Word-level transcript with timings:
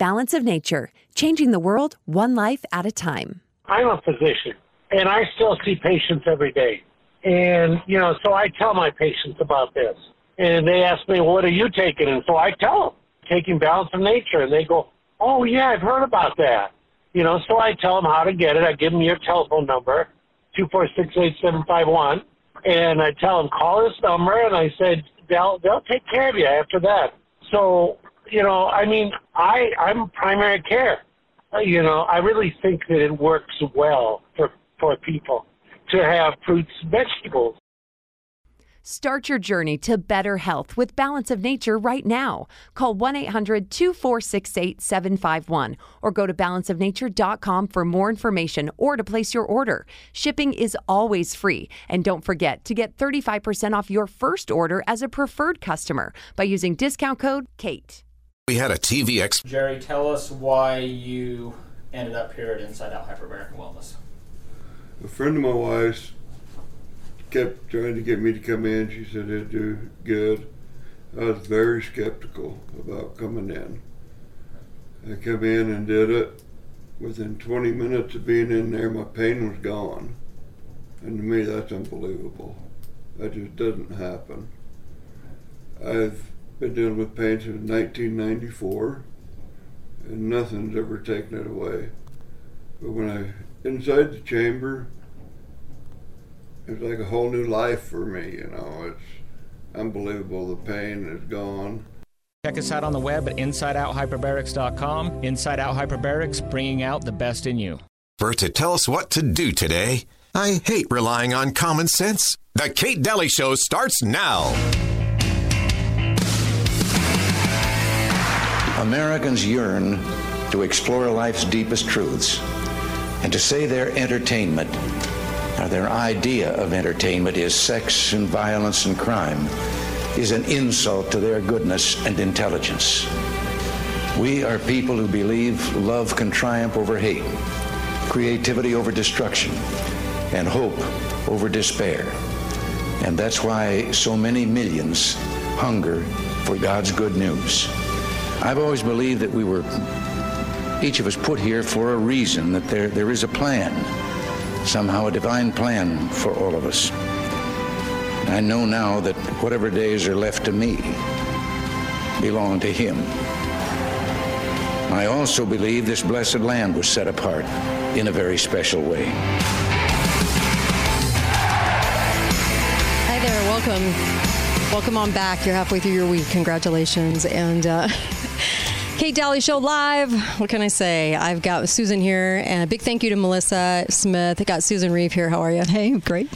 Balance 0.00 0.32
of 0.32 0.42
Nature, 0.42 0.90
changing 1.14 1.50
the 1.50 1.58
world 1.58 1.98
one 2.06 2.34
life 2.34 2.64
at 2.72 2.86
a 2.86 2.90
time. 2.90 3.42
I'm 3.66 3.86
a 3.86 4.00
physician, 4.00 4.54
and 4.90 5.06
I 5.10 5.24
still 5.34 5.58
see 5.62 5.76
patients 5.76 6.24
every 6.26 6.52
day. 6.52 6.82
And, 7.22 7.82
you 7.86 7.98
know, 7.98 8.14
so 8.24 8.32
I 8.32 8.48
tell 8.48 8.72
my 8.72 8.90
patients 8.90 9.36
about 9.40 9.74
this. 9.74 9.94
And 10.38 10.66
they 10.66 10.84
ask 10.84 11.06
me, 11.06 11.20
what 11.20 11.44
are 11.44 11.50
you 11.50 11.68
taking? 11.68 12.08
And 12.08 12.22
so 12.26 12.36
I 12.38 12.52
tell 12.52 12.80
them, 12.80 12.92
taking 13.30 13.58
Balance 13.58 13.90
of 13.92 14.00
Nature. 14.00 14.40
And 14.40 14.50
they 14.50 14.64
go, 14.64 14.88
oh, 15.20 15.44
yeah, 15.44 15.68
I've 15.68 15.82
heard 15.82 16.02
about 16.02 16.34
that. 16.38 16.72
You 17.12 17.22
know, 17.22 17.38
so 17.46 17.58
I 17.58 17.74
tell 17.74 17.96
them 17.96 18.10
how 18.10 18.24
to 18.24 18.32
get 18.32 18.56
it. 18.56 18.62
I 18.62 18.72
give 18.72 18.92
them 18.92 19.02
your 19.02 19.18
telephone 19.18 19.66
number, 19.66 20.08
2468751. 20.58 22.22
And 22.64 23.02
I 23.02 23.12
tell 23.20 23.42
them, 23.42 23.50
call 23.50 23.86
this 23.86 24.00
number. 24.02 24.32
And 24.32 24.56
I 24.56 24.72
said, 24.78 25.04
they'll, 25.28 25.58
they'll 25.62 25.82
take 25.82 26.06
care 26.10 26.30
of 26.30 26.36
you 26.36 26.46
after 26.46 26.80
that. 26.80 27.12
So, 27.50 27.98
you 28.30 28.42
know, 28.42 28.66
I 28.68 28.84
mean, 28.86 29.12
I, 29.34 29.70
I'm 29.78 30.08
primary 30.10 30.62
care. 30.62 31.02
Uh, 31.52 31.58
you 31.58 31.82
know, 31.82 32.02
I 32.02 32.18
really 32.18 32.54
think 32.62 32.82
that 32.88 33.00
it 33.04 33.10
works 33.10 33.54
well 33.74 34.22
for, 34.36 34.52
for 34.78 34.96
people 34.96 35.46
to 35.90 36.04
have 36.04 36.34
fruits, 36.46 36.70
vegetables. 36.86 37.56
Start 38.82 39.28
your 39.28 39.38
journey 39.38 39.76
to 39.78 39.98
better 39.98 40.38
health 40.38 40.76
with 40.76 40.96
Balance 40.96 41.30
of 41.30 41.42
Nature 41.42 41.78
right 41.78 42.04
now. 42.06 42.46
Call 42.74 42.94
1 42.94 43.14
800 43.14 43.70
246 43.70 44.56
8751 44.56 45.76
or 46.00 46.10
go 46.10 46.26
to 46.26 46.32
balanceofnature.com 46.32 47.68
for 47.68 47.84
more 47.84 48.08
information 48.08 48.70
or 48.78 48.96
to 48.96 49.04
place 49.04 49.34
your 49.34 49.44
order. 49.44 49.86
Shipping 50.12 50.54
is 50.54 50.76
always 50.88 51.34
free. 51.34 51.68
And 51.88 52.02
don't 52.02 52.24
forget 52.24 52.64
to 52.64 52.74
get 52.74 52.96
35% 52.96 53.76
off 53.76 53.90
your 53.90 54.06
first 54.06 54.50
order 54.50 54.82
as 54.86 55.02
a 55.02 55.08
preferred 55.08 55.60
customer 55.60 56.14
by 56.34 56.44
using 56.44 56.74
discount 56.74 57.18
code 57.18 57.46
KATE. 57.58 58.02
We 58.50 58.56
had 58.56 58.72
a 58.72 58.78
TV 58.78 59.04
TVX. 59.04 59.44
Jerry, 59.44 59.78
tell 59.78 60.12
us 60.12 60.28
why 60.28 60.78
you 60.78 61.54
ended 61.92 62.16
up 62.16 62.34
here 62.34 62.50
at 62.50 62.60
Inside 62.60 62.92
Out 62.92 63.08
Hyperbaric 63.08 63.54
Wellness. 63.56 63.92
A 65.04 65.06
friend 65.06 65.36
of 65.36 65.42
my 65.44 65.52
wife's 65.52 66.10
kept 67.30 67.70
trying 67.70 67.94
to 67.94 68.00
get 68.00 68.18
me 68.18 68.32
to 68.32 68.40
come 68.40 68.66
in. 68.66 68.90
She 68.90 69.04
said 69.04 69.30
it'd 69.30 69.52
do 69.52 69.78
good. 70.02 70.48
I 71.16 71.26
was 71.26 71.46
very 71.46 71.80
skeptical 71.80 72.58
about 72.76 73.16
coming 73.16 73.50
in. 73.50 73.82
I 75.08 75.14
come 75.14 75.44
in 75.44 75.70
and 75.70 75.86
did 75.86 76.10
it. 76.10 76.42
Within 76.98 77.38
20 77.38 77.70
minutes 77.70 78.16
of 78.16 78.26
being 78.26 78.50
in 78.50 78.72
there, 78.72 78.90
my 78.90 79.04
pain 79.04 79.48
was 79.48 79.58
gone. 79.58 80.16
And 81.02 81.18
to 81.18 81.22
me, 81.22 81.42
that's 81.42 81.70
unbelievable. 81.70 82.56
That 83.16 83.32
just 83.32 83.54
doesn't 83.54 83.92
happen. 83.92 84.48
I've 85.80 86.32
been 86.60 86.74
dealing 86.74 86.98
with 86.98 87.16
pain 87.16 87.40
since 87.40 87.68
1994, 87.68 89.02
and 90.04 90.28
nothing's 90.28 90.76
ever 90.76 90.98
taken 90.98 91.38
it 91.38 91.46
away. 91.46 91.88
But 92.80 92.92
when 92.92 93.10
I 93.10 93.32
inside 93.66 94.12
the 94.12 94.20
chamber, 94.20 94.86
it's 96.66 96.82
like 96.82 96.98
a 96.98 97.04
whole 97.04 97.30
new 97.30 97.46
life 97.46 97.82
for 97.82 98.04
me. 98.04 98.32
You 98.32 98.50
know, 98.52 98.92
it's 98.92 99.78
unbelievable. 99.78 100.48
The 100.48 100.56
pain 100.56 101.08
is 101.08 101.28
gone. 101.28 101.86
Check 102.44 102.58
us 102.58 102.70
out 102.70 102.84
on 102.84 102.92
the 102.92 103.00
web 103.00 103.28
at 103.28 103.36
InsideOutHyperbarics.com. 103.36 105.24
Inside 105.24 105.60
Out 105.60 105.74
Hyperbarics, 105.74 106.48
bringing 106.50 106.82
out 106.82 107.04
the 107.04 107.12
best 107.12 107.46
in 107.46 107.58
you. 107.58 107.78
For 108.18 108.32
to 108.34 108.48
tell 108.48 108.72
us 108.72 108.88
what 108.88 109.10
to 109.10 109.22
do 109.22 109.52
today, 109.52 110.04
I 110.34 110.60
hate 110.64 110.86
relying 110.90 111.34
on 111.34 111.52
common 111.52 111.88
sense. 111.88 112.36
The 112.54 112.70
Kate 112.70 113.02
Daly 113.02 113.28
Show 113.28 113.54
starts 113.56 114.02
now. 114.02 114.54
Americans 118.80 119.46
yearn 119.46 119.98
to 120.50 120.62
explore 120.62 121.06
life's 121.10 121.44
deepest 121.44 121.86
truths 121.86 122.40
and 123.22 123.30
to 123.30 123.38
say 123.38 123.66
their 123.66 123.90
entertainment 123.90 124.70
or 125.60 125.68
their 125.68 125.90
idea 125.90 126.54
of 126.54 126.72
entertainment 126.72 127.36
is 127.36 127.54
sex 127.54 128.14
and 128.14 128.26
violence 128.26 128.86
and 128.86 128.98
crime 128.98 129.46
is 130.16 130.30
an 130.30 130.44
insult 130.46 131.10
to 131.10 131.20
their 131.20 131.42
goodness 131.42 132.02
and 132.06 132.18
intelligence. 132.18 133.06
We 134.18 134.44
are 134.44 134.58
people 134.58 134.96
who 134.96 135.06
believe 135.06 135.76
love 135.76 136.16
can 136.16 136.30
triumph 136.30 136.78
over 136.78 136.98
hate, 136.98 137.22
creativity 138.08 138.74
over 138.74 138.90
destruction, 138.90 139.52
and 140.32 140.48
hope 140.48 140.78
over 141.28 141.50
despair. 141.50 142.06
And 143.04 143.18
that's 143.18 143.44
why 143.44 143.90
so 143.90 144.16
many 144.16 144.46
millions 144.46 145.16
hunger 145.58 146.02
for 146.44 146.56
God's 146.56 146.92
good 146.92 147.14
news. 147.18 147.68
I've 148.42 148.58
always 148.58 148.82
believed 148.82 149.20
that 149.20 149.30
we 149.30 149.44
were, 149.44 149.62
each 150.82 150.98
of 150.98 151.06
us 151.06 151.14
put 151.14 151.38
here 151.38 151.62
for 151.62 151.92
a 151.92 151.96
reason, 151.98 152.52
that 152.52 152.66
there, 152.68 152.88
there 152.88 153.10
is 153.10 153.22
a 153.22 153.28
plan, 153.28 153.70
somehow 154.64 155.08
a 155.08 155.10
divine 155.10 155.52
plan 155.52 156.08
for 156.08 156.32
all 156.34 156.54
of 156.54 156.64
us. 156.64 156.90
I 158.30 158.40
know 158.40 158.64
now 158.64 158.98
that 159.00 159.14
whatever 159.42 159.68
days 159.68 160.08
are 160.08 160.16
left 160.16 160.46
to 160.46 160.52
me 160.52 160.76
belong 162.22 162.60
to 162.60 162.72
Him. 162.72 162.96
I 164.90 165.06
also 165.06 165.44
believe 165.44 165.84
this 165.84 166.02
blessed 166.02 166.40
land 166.40 166.74
was 166.74 166.88
set 166.88 167.08
apart 167.08 167.44
in 167.94 168.08
a 168.08 168.12
very 168.12 168.38
special 168.38 168.80
way. 168.80 169.04
Hi 173.06 173.18
there, 173.18 173.42
welcome. 173.50 174.20
Welcome 174.72 174.96
on 174.96 175.10
back. 175.10 175.44
You're 175.44 175.56
halfway 175.56 175.78
through 175.80 175.92
your 175.92 176.08
week. 176.08 176.26
Congratulations. 176.30 177.26
And 177.26 177.66
uh, 177.66 177.88
Kate 179.00 179.14
Daly 179.14 179.40
Show 179.40 179.56
live. 179.56 180.12
What 180.38 180.50
can 180.50 180.60
I 180.60 180.68
say? 180.68 181.16
I've 181.16 181.40
got 181.40 181.66
Susan 181.70 182.02
here, 182.02 182.42
and 182.44 182.64
a 182.64 182.66
big 182.66 182.82
thank 182.82 183.02
you 183.02 183.08
to 183.08 183.16
Melissa 183.16 183.86
Smith. 183.88 184.38
I 184.38 184.44
got 184.44 184.62
Susan 184.62 184.92
Reeve 184.92 185.14
here. 185.14 185.30
How 185.30 185.40
are 185.40 185.50
you? 185.50 185.62
Hey, 185.66 185.92
great. 185.92 186.30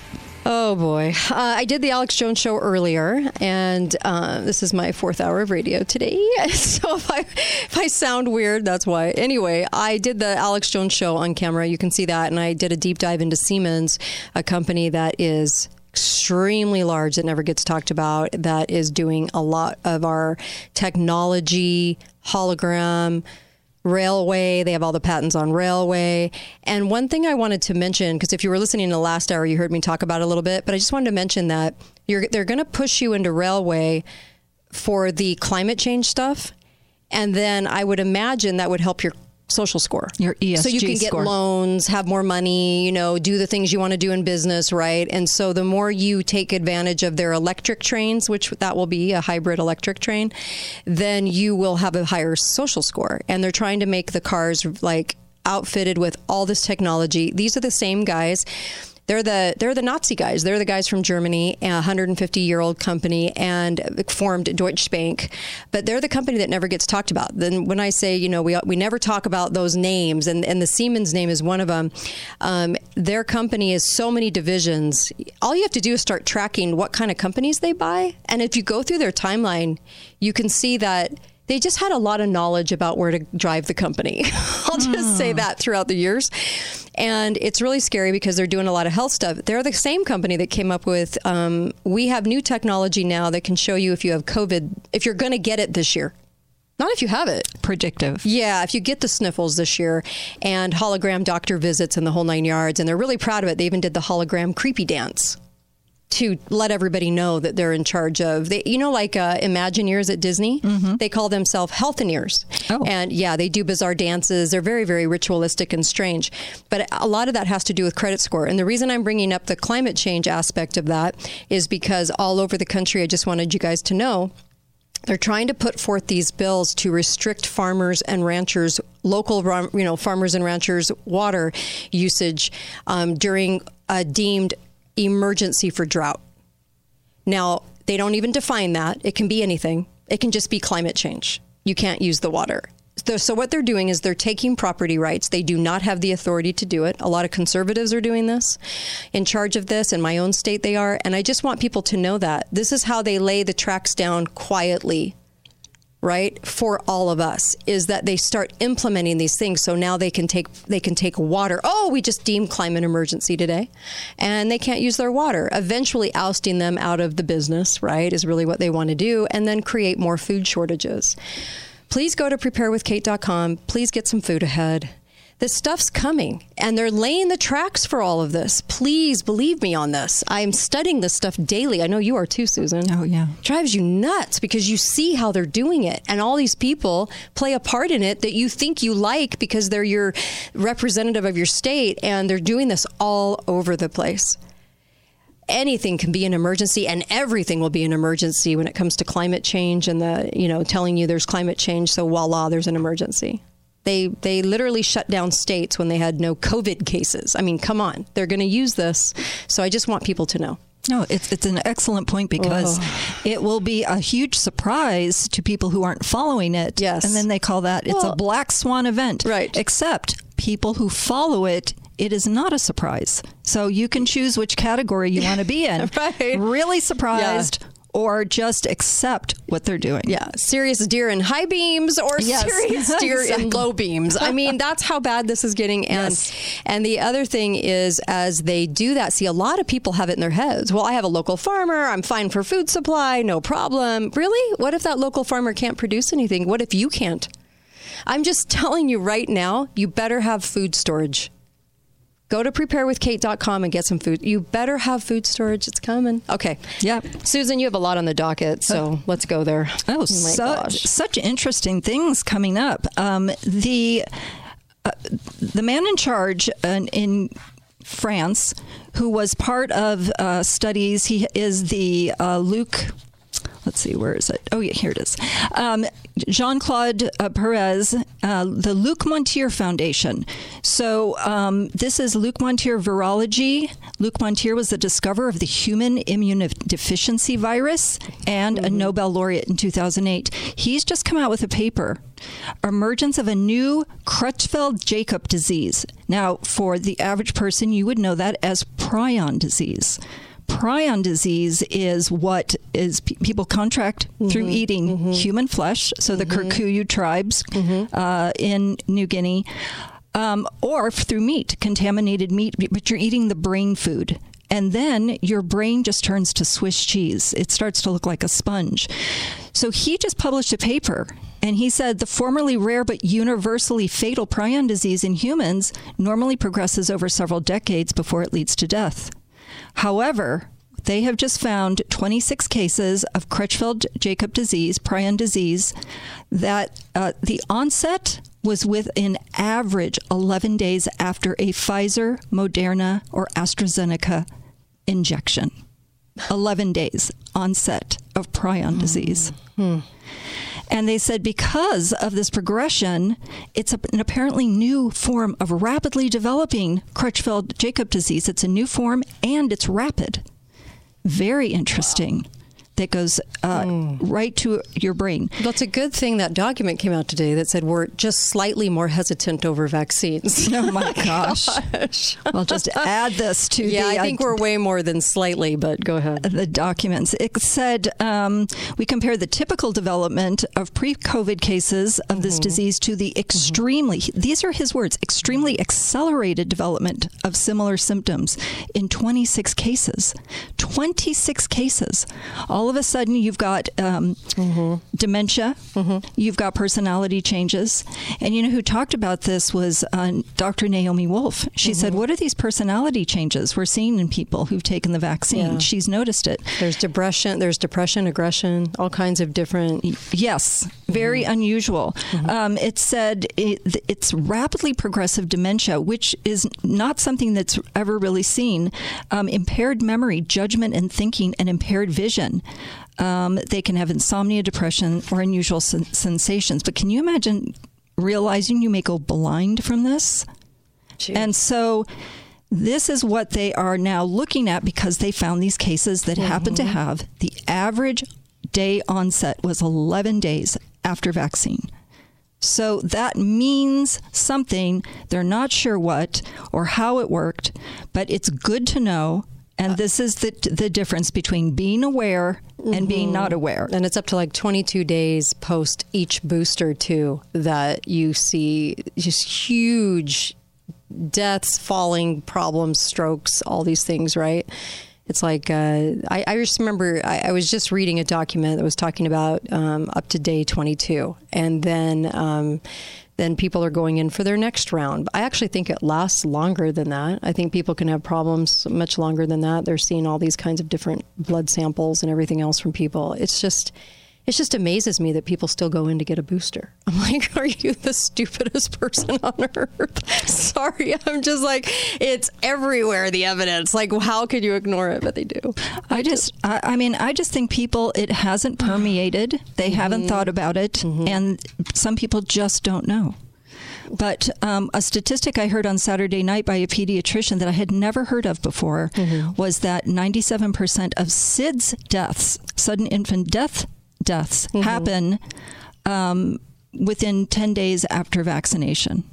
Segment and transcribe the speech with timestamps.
[0.46, 1.12] Oh boy.
[1.30, 5.42] Uh, I did the Alex Jones show earlier, and uh, this is my fourth hour
[5.42, 6.18] of radio today.
[6.52, 9.10] So if I, if I sound weird, that's why.
[9.10, 11.66] Anyway, I did the Alex Jones show on camera.
[11.66, 12.28] You can see that.
[12.28, 13.98] And I did a deep dive into Siemens,
[14.34, 19.42] a company that is extremely large that never gets talked about, that is doing a
[19.42, 20.38] lot of our
[20.72, 23.22] technology, hologram,
[23.84, 24.62] railway.
[24.62, 26.30] They have all the patents on railway.
[26.62, 29.30] And one thing I wanted to mention, because if you were listening in the last
[29.30, 31.14] hour, you heard me talk about it a little bit, but I just wanted to
[31.14, 31.74] mention that
[32.06, 34.04] they're going to push you into railway
[34.72, 36.52] for the climate change stuff.
[37.10, 39.12] And then I would imagine that would help your
[39.48, 40.08] social score.
[40.18, 41.24] Your ESG So you can get score.
[41.24, 44.72] loans, have more money, you know, do the things you want to do in business,
[44.72, 45.06] right?
[45.10, 49.12] And so the more you take advantage of their electric trains, which that will be
[49.12, 50.32] a hybrid electric train,
[50.84, 53.20] then you will have a higher social score.
[53.28, 55.16] And they're trying to make the cars like
[55.46, 57.30] outfitted with all this technology.
[57.34, 58.44] These are the same guys
[59.06, 60.42] they're the they're the Nazi guys.
[60.44, 65.30] They're the guys from Germany, a 150 year old company, and formed Deutsche Bank.
[65.72, 67.36] But they're the company that never gets talked about.
[67.36, 70.60] Then when I say you know we we never talk about those names, and and
[70.62, 71.92] the Siemens name is one of them.
[72.40, 75.12] Um, their company is so many divisions.
[75.42, 78.40] All you have to do is start tracking what kind of companies they buy, and
[78.40, 79.78] if you go through their timeline,
[80.18, 81.12] you can see that
[81.46, 84.24] they just had a lot of knowledge about where to drive the company.
[84.66, 86.30] I'll just say that throughout the years.
[86.94, 89.38] And it's really scary because they're doing a lot of health stuff.
[89.44, 93.42] They're the same company that came up with, um, we have new technology now that
[93.42, 96.14] can show you if you have COVID, if you're going to get it this year.
[96.78, 97.46] Not if you have it.
[97.62, 98.24] Predictive.
[98.26, 100.02] Yeah, if you get the sniffles this year
[100.42, 102.80] and hologram doctor visits and the whole nine yards.
[102.80, 103.58] And they're really proud of it.
[103.58, 105.36] They even did the hologram creepy dance
[106.14, 108.48] to let everybody know that they're in charge of.
[108.48, 110.60] They, you know, like uh, Imagineers at Disney,
[110.98, 112.82] they call themselves Healthineers, Oh.
[112.86, 114.50] and yeah, they do bizarre dances.
[114.50, 116.30] They're very, very ritualistic and strange.
[116.70, 118.46] But a lot of that has to do with credit score.
[118.46, 121.16] And the reason I'm bringing up the climate change aspect of that
[121.50, 124.30] is because all over the country, I just wanted you guys to know
[125.06, 129.42] they're trying to put forth these bills to restrict farmers and ranchers, local
[129.74, 131.52] you know farmers and ranchers' water
[131.92, 132.50] usage
[132.86, 134.54] um, during a deemed
[134.96, 136.20] emergency for drought.
[137.26, 139.86] Now they don't even define that; it can be anything.
[140.08, 141.40] It can just be climate change.
[141.64, 142.62] You can't use the water.
[143.16, 145.28] So, what they're doing is they're taking property rights.
[145.28, 146.96] They do not have the authority to do it.
[147.00, 148.56] A lot of conservatives are doing this,
[149.12, 149.92] in charge of this.
[149.92, 151.00] In my own state, they are.
[151.04, 153.94] And I just want people to know that this is how they lay the tracks
[153.94, 155.16] down quietly
[156.04, 159.62] right for all of us is that they start implementing these things.
[159.62, 161.60] So now they can take they can take water.
[161.64, 163.70] Oh we just deemed climate emergency today.
[164.18, 165.48] And they can't use their water.
[165.50, 169.26] Eventually ousting them out of the business right is really what they want to do
[169.30, 171.16] and then create more food shortages.
[171.88, 174.90] Please go to preparewithkate.com please get some food ahead
[175.40, 178.60] this stuff's coming and they're laying the tracks for all of this.
[178.62, 180.22] Please believe me on this.
[180.28, 181.82] I'm studying this stuff daily.
[181.82, 182.84] I know you are too, Susan.
[182.90, 183.26] Oh, yeah.
[183.42, 186.02] Drives you nuts because you see how they're doing it.
[186.08, 189.70] And all these people play a part in it that you think you like because
[189.70, 190.14] they're your
[190.54, 194.38] representative of your state and they're doing this all over the place
[195.48, 199.04] anything can be an emergency and everything will be an emergency when it comes to
[199.04, 202.76] climate change and the you know telling you there's climate change so voila there's an
[202.76, 203.42] emergency
[203.84, 207.80] they they literally shut down states when they had no covid cases i mean come
[207.80, 209.14] on they're going to use this
[209.46, 210.58] so i just want people to know
[210.90, 212.78] No, it's it's an excellent point because
[213.24, 216.78] it will be a huge surprise to people who aren't following it.
[216.78, 217.04] Yes.
[217.06, 219.24] And then they call that it's Well- a black swan event.
[219.24, 219.56] Right.
[219.56, 223.22] Except people who follow it, it is not a surprise.
[223.44, 225.88] So you can choose which category you want to be in.
[225.96, 226.36] Right.
[226.38, 230.02] Really surprised or just accept what they're doing.
[230.06, 230.28] yeah.
[230.36, 232.42] Serious deer in high beams or Yes.
[232.42, 233.44] serious deer Exactly.
[233.44, 234.16] in low beams?
[234.20, 235.86] I mean that's how bad this is getting.
[235.86, 236.32] And Yes.
[236.66, 240.10] and the other thing is as they do that see a lot of people have
[240.10, 240.72] it in their heads.
[240.72, 241.84] Well i have a local farmer.
[241.86, 243.22] I'm fine for food supply.
[243.22, 244.10] No problem.
[244.16, 244.54] Really?
[244.56, 246.46] What if that local farmer can't produce anything?
[246.48, 247.28] What if you can't?
[248.06, 251.30] I'm just telling you right now you better have food storage
[252.34, 254.20] Go to preparewithkate.com and get some food.
[254.20, 255.68] You better have food storage.
[255.68, 256.20] It's coming.
[256.28, 256.58] Okay.
[256.80, 257.00] Yeah.
[257.22, 259.68] Susan, you have a lot on the docket, so let's go there.
[259.86, 262.88] Oh, my such, such interesting things coming up.
[262.96, 264.04] Um, the
[264.84, 264.90] uh,
[265.40, 267.30] the man in charge in, in
[267.84, 268.52] France,
[268.96, 272.86] who was part of uh, studies, he is the uh, Luc.
[273.66, 274.46] Let's see, where is it?
[274.52, 275.16] Oh, yeah, here it is.
[275.52, 275.86] Um,
[276.28, 280.26] Jean Claude uh, Perez, uh, the Luc Montagnier Foundation.
[280.62, 283.74] So, um, this is Luc Montagnier Virology.
[283.98, 289.56] Luc Montagnier was the discoverer of the human immunodeficiency virus and a Nobel laureate in
[289.56, 290.32] 2008.
[290.34, 291.98] He's just come out with a paper
[292.62, 295.84] emergence of a new Creutzfeldt Jacob disease.
[296.08, 299.98] Now, for the average person, you would know that as prion disease.
[300.46, 305.92] Prion disease is what is pe- people contract through eating human flesh.
[305.98, 307.42] So the Kikuyu tribes
[307.92, 309.44] uh, in New Guinea,
[310.14, 314.18] um, or through meat, contaminated meat, but you're eating the brain food.
[314.50, 317.34] And then your brain just turns to Swiss cheese.
[317.34, 318.88] It starts to look like a sponge.
[319.52, 321.08] So he just published a paper
[321.42, 326.90] and he said the formerly rare but universally fatal prion disease in humans normally progresses
[326.90, 329.10] over several decades before it leads to death.
[329.74, 330.48] However,
[330.84, 335.72] they have just found 26 cases of Creutzfeldt-Jacob disease, prion disease,
[336.30, 344.28] that uh, the onset was within average 11 days after a Pfizer, Moderna, or AstraZeneca
[344.86, 345.50] injection.
[346.30, 349.32] 11 days onset of prion disease.
[350.70, 353.16] And they said because of this progression,
[353.54, 358.28] it's an apparently new form of rapidly developing Creutzfeldt Jacob disease.
[358.28, 360.22] It's a new form and it's rapid.
[361.04, 362.26] Very interesting.
[362.76, 365.30] That goes uh, right to your brain.
[365.40, 368.68] Well, it's a good thing that document came out today that said we're just slightly
[368.68, 370.48] more hesitant over vaccines.
[370.54, 371.48] Oh my gosh.
[372.32, 374.00] Well, just add this to yeah, the.
[374.00, 376.22] I think uh, we're way more than slightly, but go ahead.
[376.22, 377.14] the documents.
[377.20, 378.46] It said um,
[378.78, 384.00] we compare the typical development of pre-COVID cases of this disease to the extremely.
[384.14, 388.38] These are his words: extremely accelerated development of similar symptoms
[388.74, 390.14] in 26 cases.
[390.56, 392.06] 26 cases,
[392.48, 394.16] all all of a sudden you've got um,
[394.96, 395.54] dementia,
[396.16, 397.84] you've got personality changes.
[398.22, 400.66] And you know who talked about this was uh, Dr.
[400.66, 401.46] Naomi Wolf.
[401.56, 405.52] She said, What are these personality changes we're seeing in people who've taken the vaccine?
[405.52, 405.58] Yeah.
[405.58, 406.40] She's noticed it.
[406.58, 409.84] There's depression, there's depression, aggression, all kinds of different.
[410.14, 411.94] Yes, very unusual.
[412.28, 418.22] Um, it said it, it's rapidly progressive dementia, which is not something that's ever really
[418.22, 418.72] seen.
[419.10, 422.42] Um, impaired memory, judgment, and thinking, and impaired vision.
[422.98, 426.62] Um, they can have insomnia, depression, or unusual sen- sensations.
[426.62, 427.54] But can you imagine
[427.96, 430.26] realizing you may go blind from this?
[431.14, 431.84] And so
[432.50, 436.54] this is what they are now looking at because they found these cases that happen
[436.54, 438.04] to have the average
[438.52, 441.68] day onset was 11 days after vaccine.
[442.40, 444.84] So that means something.
[445.08, 447.52] They're not sure what or how it worked,
[447.92, 449.24] but it's good to know.
[449.58, 453.68] And this is the the difference between being aware and being not aware.
[453.72, 459.24] And it's up to like 22 days post each booster, too, that you see just
[459.48, 460.36] huge
[461.10, 464.48] deaths, falling problems, strokes, all these things, right?
[465.06, 468.64] It's like, uh, I, I just remember I, I was just reading a document that
[468.64, 471.16] was talking about um, up to day 22.
[471.32, 472.14] And then.
[472.14, 472.60] Um,
[473.16, 475.08] then people are going in for their next round.
[475.14, 477.20] I actually think it lasts longer than that.
[477.22, 479.64] I think people can have problems much longer than that.
[479.64, 483.12] They're seeing all these kinds of different blood samples and everything else from people.
[483.12, 483.72] It's just
[484.26, 486.72] it just amazes me that people still go in to get a booster.
[486.86, 490.08] I'm like, are you the stupidest person on earth?
[490.28, 491.66] Sorry, I'm just like,
[492.00, 493.74] it's everywhere, the evidence.
[493.74, 495.02] Like, how could you ignore it?
[495.02, 495.54] But they do.
[495.90, 499.40] I just, I, I mean, I just think people, it hasn't permeated.
[499.56, 500.08] They haven't mm-hmm.
[500.08, 500.74] thought about it.
[500.74, 501.08] Mm-hmm.
[501.08, 501.42] And
[501.74, 503.14] some people just don't know.
[503.90, 507.70] But um, a statistic I heard on Saturday night by a pediatrician that I had
[507.70, 509.40] never heard of before mm-hmm.
[509.40, 513.66] was that 97% of SIDS deaths, sudden infant death
[514.04, 515.18] deaths, happen
[515.86, 516.38] um,
[516.78, 519.04] within 10 days after vaccination.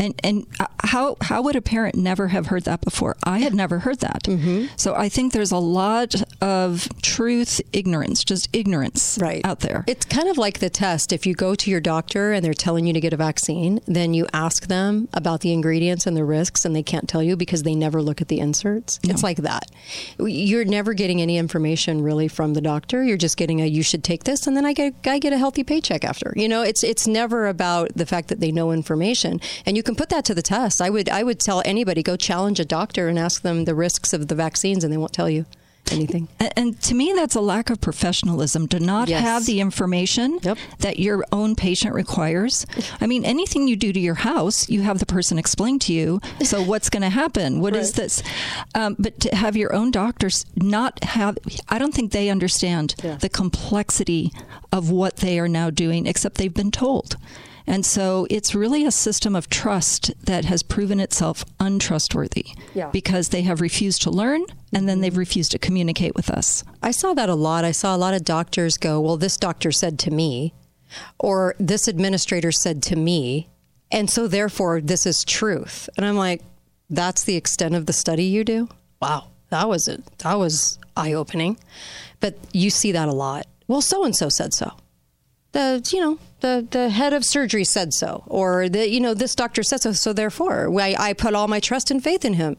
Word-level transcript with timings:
And 0.00 0.14
and 0.22 0.46
uh, 0.60 0.66
how 0.84 1.16
how 1.22 1.42
would 1.42 1.56
a 1.56 1.60
parent 1.60 1.96
never 1.96 2.28
have 2.28 2.46
heard 2.46 2.64
that 2.64 2.80
before? 2.82 3.16
I 3.24 3.38
had 3.40 3.52
never 3.54 3.80
heard 3.80 3.98
that. 4.00 4.28
So 4.76 4.94
I 4.94 5.08
think 5.08 5.32
there's 5.32 5.50
a 5.50 5.58
lot 5.58 6.14
of 6.40 6.88
truth 7.02 7.60
ignorance, 7.72 8.22
just 8.24 8.48
ignorance 8.52 9.18
Right. 9.20 9.44
out 9.44 9.60
there. 9.60 9.84
It's 9.88 10.06
kind 10.06 10.28
of 10.28 10.38
like 10.38 10.60
the 10.60 10.70
test. 10.70 11.12
If 11.12 11.26
you 11.26 11.34
go 11.34 11.54
to 11.56 11.70
your 11.70 11.80
doctor 11.80 12.32
and 12.32 12.44
they're 12.44 12.54
telling 12.54 12.86
you 12.86 12.92
to 12.92 13.00
get 13.00 13.12
a 13.12 13.16
vaccine, 13.16 13.80
then 13.86 14.14
you 14.14 14.26
ask 14.32 14.66
them 14.68 15.08
about 15.12 15.40
the 15.40 15.52
ingredients 15.52 16.06
and 16.06 16.16
the 16.16 16.24
risks, 16.24 16.64
and 16.64 16.76
they 16.76 16.82
can't 16.84 17.08
tell 17.08 17.22
you 17.22 17.36
because 17.36 17.64
they 17.64 17.74
never 17.74 18.00
look 18.00 18.20
at 18.20 18.28
the 18.28 18.38
inserts. 18.38 19.00
It's 19.02 19.22
like 19.22 19.38
that. 19.38 19.64
You're 20.18 20.64
never 20.64 20.94
getting 20.94 21.20
any 21.20 21.38
information 21.38 22.02
really 22.02 22.28
from 22.28 22.54
the 22.54 22.60
doctor. 22.60 23.02
You're 23.02 23.16
just 23.16 23.36
getting 23.36 23.60
a 23.60 23.66
you 23.66 23.82
should 23.82 24.04
take 24.04 24.24
this, 24.24 24.46
and 24.46 24.56
then 24.56 24.64
I 24.64 24.72
get 24.74 24.94
I 25.06 25.18
get 25.18 25.32
a 25.32 25.38
healthy 25.38 25.64
paycheck 25.64 26.04
after. 26.04 26.32
You 26.36 26.48
know, 26.48 26.62
it's 26.62 26.84
it's 26.84 27.06
never 27.08 27.46
about 27.48 27.90
the 27.96 28.06
fact 28.06 28.28
that 28.28 28.38
they 28.40 28.52
know 28.52 28.70
information, 28.70 29.40
and 29.66 29.76
you 29.76 29.82
can 29.88 29.96
put 29.96 30.08
that 30.10 30.24
to 30.26 30.34
the 30.34 30.42
test. 30.42 30.80
I 30.82 30.90
would 30.90 31.08
I 31.08 31.22
would 31.22 31.40
tell 31.40 31.62
anybody 31.64 32.02
go 32.02 32.16
challenge 32.16 32.60
a 32.60 32.64
doctor 32.64 33.08
and 33.08 33.18
ask 33.18 33.42
them 33.42 33.64
the 33.64 33.74
risks 33.74 34.12
of 34.12 34.28
the 34.28 34.34
vaccines, 34.34 34.84
and 34.84 34.92
they 34.92 34.98
won't 34.98 35.12
tell 35.14 35.30
you 35.30 35.46
anything. 35.90 36.28
And, 36.38 36.52
and 36.56 36.82
to 36.82 36.94
me, 36.94 37.14
that's 37.16 37.34
a 37.34 37.40
lack 37.40 37.70
of 37.70 37.80
professionalism 37.80 38.68
to 38.68 38.78
not 38.78 39.08
Yes. 39.08 39.22
have 39.22 39.46
the 39.46 39.60
information 39.60 40.38
Yep. 40.42 40.58
that 40.80 40.98
your 40.98 41.24
own 41.32 41.56
patient 41.56 41.94
requires. 41.94 42.66
I 43.00 43.06
mean, 43.06 43.24
anything 43.24 43.66
you 43.68 43.76
do 43.76 43.90
to 43.94 43.98
your 44.00 44.16
house, 44.16 44.68
you 44.68 44.82
have 44.82 44.98
the 44.98 45.06
person 45.06 45.38
explain 45.38 45.78
to 45.80 45.94
you. 45.94 46.20
So, 46.44 46.62
what's 46.70 46.90
going 46.90 47.02
to 47.04 47.08
happen? 47.08 47.60
What 47.60 47.74
is 47.74 47.92
this? 47.92 48.22
Um, 48.74 48.96
but 48.98 49.18
to 49.20 49.34
have 49.34 49.56
your 49.56 49.72
own 49.74 49.90
doctors 49.90 50.44
not 50.56 51.02
have, 51.04 51.38
I 51.70 51.78
don't 51.78 51.94
think 51.94 52.12
they 52.12 52.28
understand 52.28 52.94
the 53.20 53.30
complexity 53.30 54.30
of 54.70 54.90
what 54.90 55.16
they 55.16 55.38
are 55.38 55.48
now 55.48 55.70
doing, 55.70 56.06
except 56.06 56.36
they've 56.36 56.52
been 56.52 56.70
told. 56.70 57.16
And 57.68 57.84
so 57.84 58.26
it's 58.30 58.54
really 58.54 58.86
a 58.86 58.90
system 58.90 59.36
of 59.36 59.50
trust 59.50 60.10
that 60.24 60.46
has 60.46 60.62
proven 60.62 60.98
itself 61.00 61.44
untrustworthy 61.60 62.46
Yeah. 62.74 62.88
because 62.88 63.28
they 63.28 63.42
have 63.42 63.60
refused 63.60 64.00
to 64.02 64.10
learn 64.10 64.46
and 64.72 64.88
then 64.88 64.96
mm-hmm. 64.96 65.02
they've 65.02 65.16
refused 65.18 65.52
to 65.52 65.58
communicate 65.58 66.14
with 66.14 66.30
us. 66.30 66.64
I 66.82 66.92
saw 66.92 67.12
that 67.12 67.28
a 67.28 67.34
lot. 67.34 67.66
I 67.66 67.72
saw 67.72 67.94
a 67.94 67.98
lot 67.98 68.14
of 68.14 68.24
doctors 68.24 68.78
go, 68.78 69.02
Well, 69.02 69.18
this 69.18 69.36
doctor 69.36 69.70
said 69.70 69.98
to 70.00 70.10
me, 70.10 70.54
or 71.18 71.54
this 71.60 71.86
administrator 71.86 72.52
said 72.52 72.82
to 72.84 72.96
me, 72.96 73.50
and 73.92 74.08
so 74.08 74.26
therefore 74.26 74.80
this 74.80 75.04
is 75.04 75.22
truth. 75.22 75.90
And 75.98 76.06
I'm 76.06 76.16
like, 76.16 76.40
That's 76.88 77.24
the 77.24 77.36
extent 77.36 77.74
of 77.74 77.84
the 77.84 77.92
study 77.92 78.24
you 78.24 78.44
do? 78.44 78.70
Wow. 79.02 79.28
That 79.50 79.68
was 79.68 79.88
it. 79.88 80.02
That 80.18 80.38
was 80.38 80.78
eye 80.96 81.12
opening. 81.12 81.58
But 82.20 82.38
you 82.54 82.70
see 82.70 82.92
that 82.92 83.08
a 83.08 83.12
lot. 83.12 83.46
Well, 83.66 83.82
so 83.82 84.04
and 84.04 84.16
so 84.16 84.30
said 84.30 84.54
so. 84.54 84.72
The 85.52 85.86
you 85.92 86.00
know 86.00 86.18
the 86.40 86.66
the 86.70 86.88
head 86.88 87.12
of 87.12 87.24
surgery 87.24 87.64
said 87.64 87.92
so, 87.92 88.24
or 88.26 88.68
the 88.68 88.88
you 88.88 89.00
know 89.00 89.14
this 89.14 89.34
doctor 89.34 89.62
said 89.62 89.80
so. 89.80 89.92
So 89.92 90.12
therefore, 90.12 90.68
I, 90.80 90.94
I 90.98 91.12
put 91.12 91.34
all 91.34 91.48
my 91.48 91.60
trust 91.60 91.90
and 91.90 92.02
faith 92.02 92.24
in 92.24 92.34
him. 92.34 92.56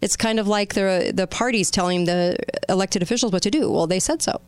It's 0.00 0.16
kind 0.16 0.40
of 0.40 0.48
like 0.48 0.74
the 0.74 1.12
the 1.14 1.26
parties 1.26 1.70
telling 1.70 2.04
the 2.04 2.36
elected 2.68 3.02
officials 3.02 3.32
what 3.32 3.42
to 3.42 3.50
do. 3.50 3.70
Well, 3.70 3.86
they 3.86 4.00
said 4.00 4.22
so. 4.22 4.40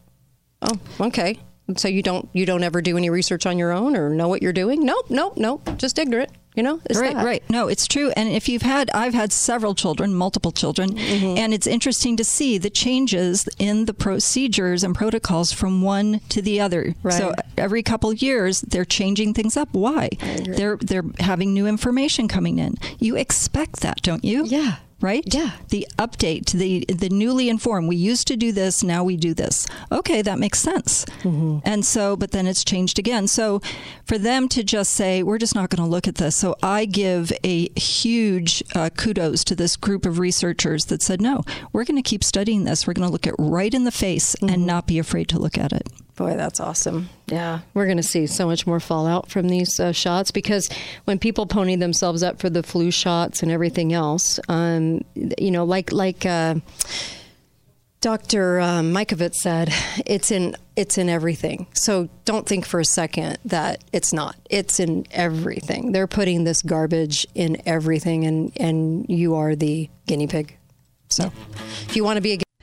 Oh, 0.63 0.79
okay. 1.01 1.39
So 1.77 1.89
you 1.89 2.03
don't 2.03 2.29
you 2.33 2.45
don't 2.45 2.63
ever 2.63 2.83
do 2.83 2.97
any 2.97 3.09
research 3.11 3.47
on 3.47 3.59
your 3.59 3.73
own 3.73 3.97
or 3.97 4.11
know 4.11 4.29
what 4.29 4.43
you're 4.43 4.53
doing? 4.53 4.85
Nope, 4.85 5.07
nope, 5.09 5.37
nope. 5.37 5.79
Just 5.79 5.99
ignorant. 5.99 6.31
You 6.55 6.63
know, 6.63 6.81
It's 6.85 7.01
right, 7.01 7.15
that. 7.15 7.25
right. 7.25 7.43
No, 7.51 7.67
it's 7.67 7.89
true. 7.89 8.13
And 8.17 8.29
if 8.29 8.49
you've 8.49 8.63
had, 8.63 8.89
I've 8.95 9.13
had 9.15 9.33
several 9.33 9.75
children, 9.75 10.15
multiple 10.15 10.53
children, 10.53 10.91
Mm-hmm. 10.95 11.37
and 11.37 11.53
it's 11.53 11.67
interesting 11.67 12.17
to 12.19 12.23
see 12.23 12.59
the 12.59 12.71
changes 12.71 13.49
in 13.59 13.87
the 13.87 13.95
procedures 13.95 14.85
and 14.85 14.95
protocols 14.95 15.51
from 15.53 15.83
one 15.83 16.21
to 16.29 16.41
the 16.41 16.61
other. 16.61 16.95
Right. 17.03 17.15
So 17.15 17.35
every 17.59 17.83
couple 17.83 18.13
years, 18.13 18.61
they're 18.61 18.85
changing 18.85 19.35
things 19.35 19.57
up. 19.57 19.69
Why? 19.73 20.11
They're 20.45 20.77
they're 20.77 21.03
having 21.19 21.55
new 21.55 21.67
information 21.67 22.29
coming 22.29 22.61
in. 22.61 22.77
You 23.01 23.17
expect 23.17 23.81
that, 23.81 24.01
don't 24.03 24.25
you? 24.25 24.45
Yeah. 24.47 24.77
Right? 25.01 25.25
Yeah. 25.27 25.51
The 25.69 25.87
update 25.99 26.47
to 26.47 26.57
the 26.57 26.85
the 26.89 27.11
newly 27.11 27.49
informed. 27.49 27.89
We 27.89 27.97
used 27.97 28.27
to 28.29 28.37
do 28.37 28.53
this, 28.53 28.83
now 28.83 29.05
we 29.05 29.17
do 29.17 29.35
this. 29.35 29.67
Okay, 29.93 30.23
that 30.23 30.39
makes 30.39 30.61
sense. 30.61 31.05
Mm-hmm. 31.23 31.59
And 31.65 31.85
so, 31.85 32.17
but 32.17 32.31
then 32.31 32.47
it's 32.47 32.65
changed 32.65 32.99
again. 32.99 33.27
So, 33.27 33.61
for 34.07 34.17
them 34.19 34.49
to 34.51 34.63
just 34.63 34.93
say, 34.93 35.23
we're 35.23 35.39
just 35.39 35.55
not 35.55 35.69
going 35.69 35.85
to 35.85 35.91
look 35.91 36.09
at 36.09 36.15
this. 36.15 36.37
So, 36.37 36.57
I 36.63 36.85
give 36.87 37.33
a 37.43 37.69
huge 37.79 38.63
uh, 38.75 38.89
kudos 38.97 39.45
to 39.45 39.55
this 39.55 39.77
group 39.77 40.07
of 40.07 40.19
researchers 40.19 40.87
that 40.87 41.03
said, 41.03 41.21
no, 41.21 41.43
we're 41.73 41.85
going 41.85 42.03
to 42.03 42.09
keep 42.09 42.25
studying 42.25 42.65
this. 42.65 42.87
We're 42.87 42.95
going 42.95 43.09
to 43.09 43.13
look 43.13 43.27
it 43.27 43.35
right 43.39 43.75
in 43.75 43.85
the 43.85 43.93
face 43.93 44.25
Mm-hmm. 44.37 44.55
and 44.55 44.67
not 44.67 44.87
be 44.87 44.99
afraid 44.99 45.29
to 45.29 45.39
look 45.39 45.59
at 45.59 45.73
it. 45.73 45.87
Boy, 46.17 46.37
that's 46.37 46.61
awesome. 46.61 47.09
Yeah, 47.27 47.61
we're 47.75 47.87
going 47.87 47.97
to 47.97 48.03
see 48.03 48.27
so 48.27 48.47
much 48.47 48.67
more 48.67 48.79
fallout 48.79 49.31
from 49.31 49.49
these 49.49 49.81
uh, 49.81 49.91
shots 49.91 50.31
because 50.31 50.69
when 51.07 51.19
people 51.19 51.47
pony 51.47 51.75
themselves 51.75 52.23
up 52.23 52.39
for 52.39 52.49
the 52.49 52.63
flu 52.63 52.93
shots 52.93 53.43
and 53.43 53.51
everything 53.51 53.93
else, 53.93 54.39
um, 54.49 55.05
you 55.15 55.51
know, 55.51 55.65
like 55.65 55.91
like 55.91 56.25
uh, 56.25 56.55
Dr. 58.01 58.61
Um, 58.61 58.93
Mikovits 58.93 59.37
said, 59.37 59.71
it's 60.07 60.31
in 60.31 60.55
it's 60.77 60.99
in 60.99 61.09
everything. 61.09 61.67
So 61.73 62.09
don't 62.25 62.47
think 62.47 62.65
for 62.65 62.79
a 62.79 62.85
second 62.85 63.39
that 63.47 63.83
it's 63.93 64.13
not. 64.13 64.37
It's 64.51 64.79
in 64.79 65.07
everything. 65.11 65.91
They're 65.91 66.07
putting 66.07 66.45
this 66.45 66.63
garbage 66.63 67.27
in 67.35 67.61
everything, 67.67 68.25
and 68.25 68.53
and 68.57 69.07
you 69.09 69.35
are 69.35 69.57
the 69.57 69.91
guinea 70.07 70.29
pig. 70.29 70.57
So 71.09 71.33
if 71.89 71.97
you 71.97 72.05
want 72.05 72.19
to 72.19 72.21
be 72.21 72.35
a 72.35 72.44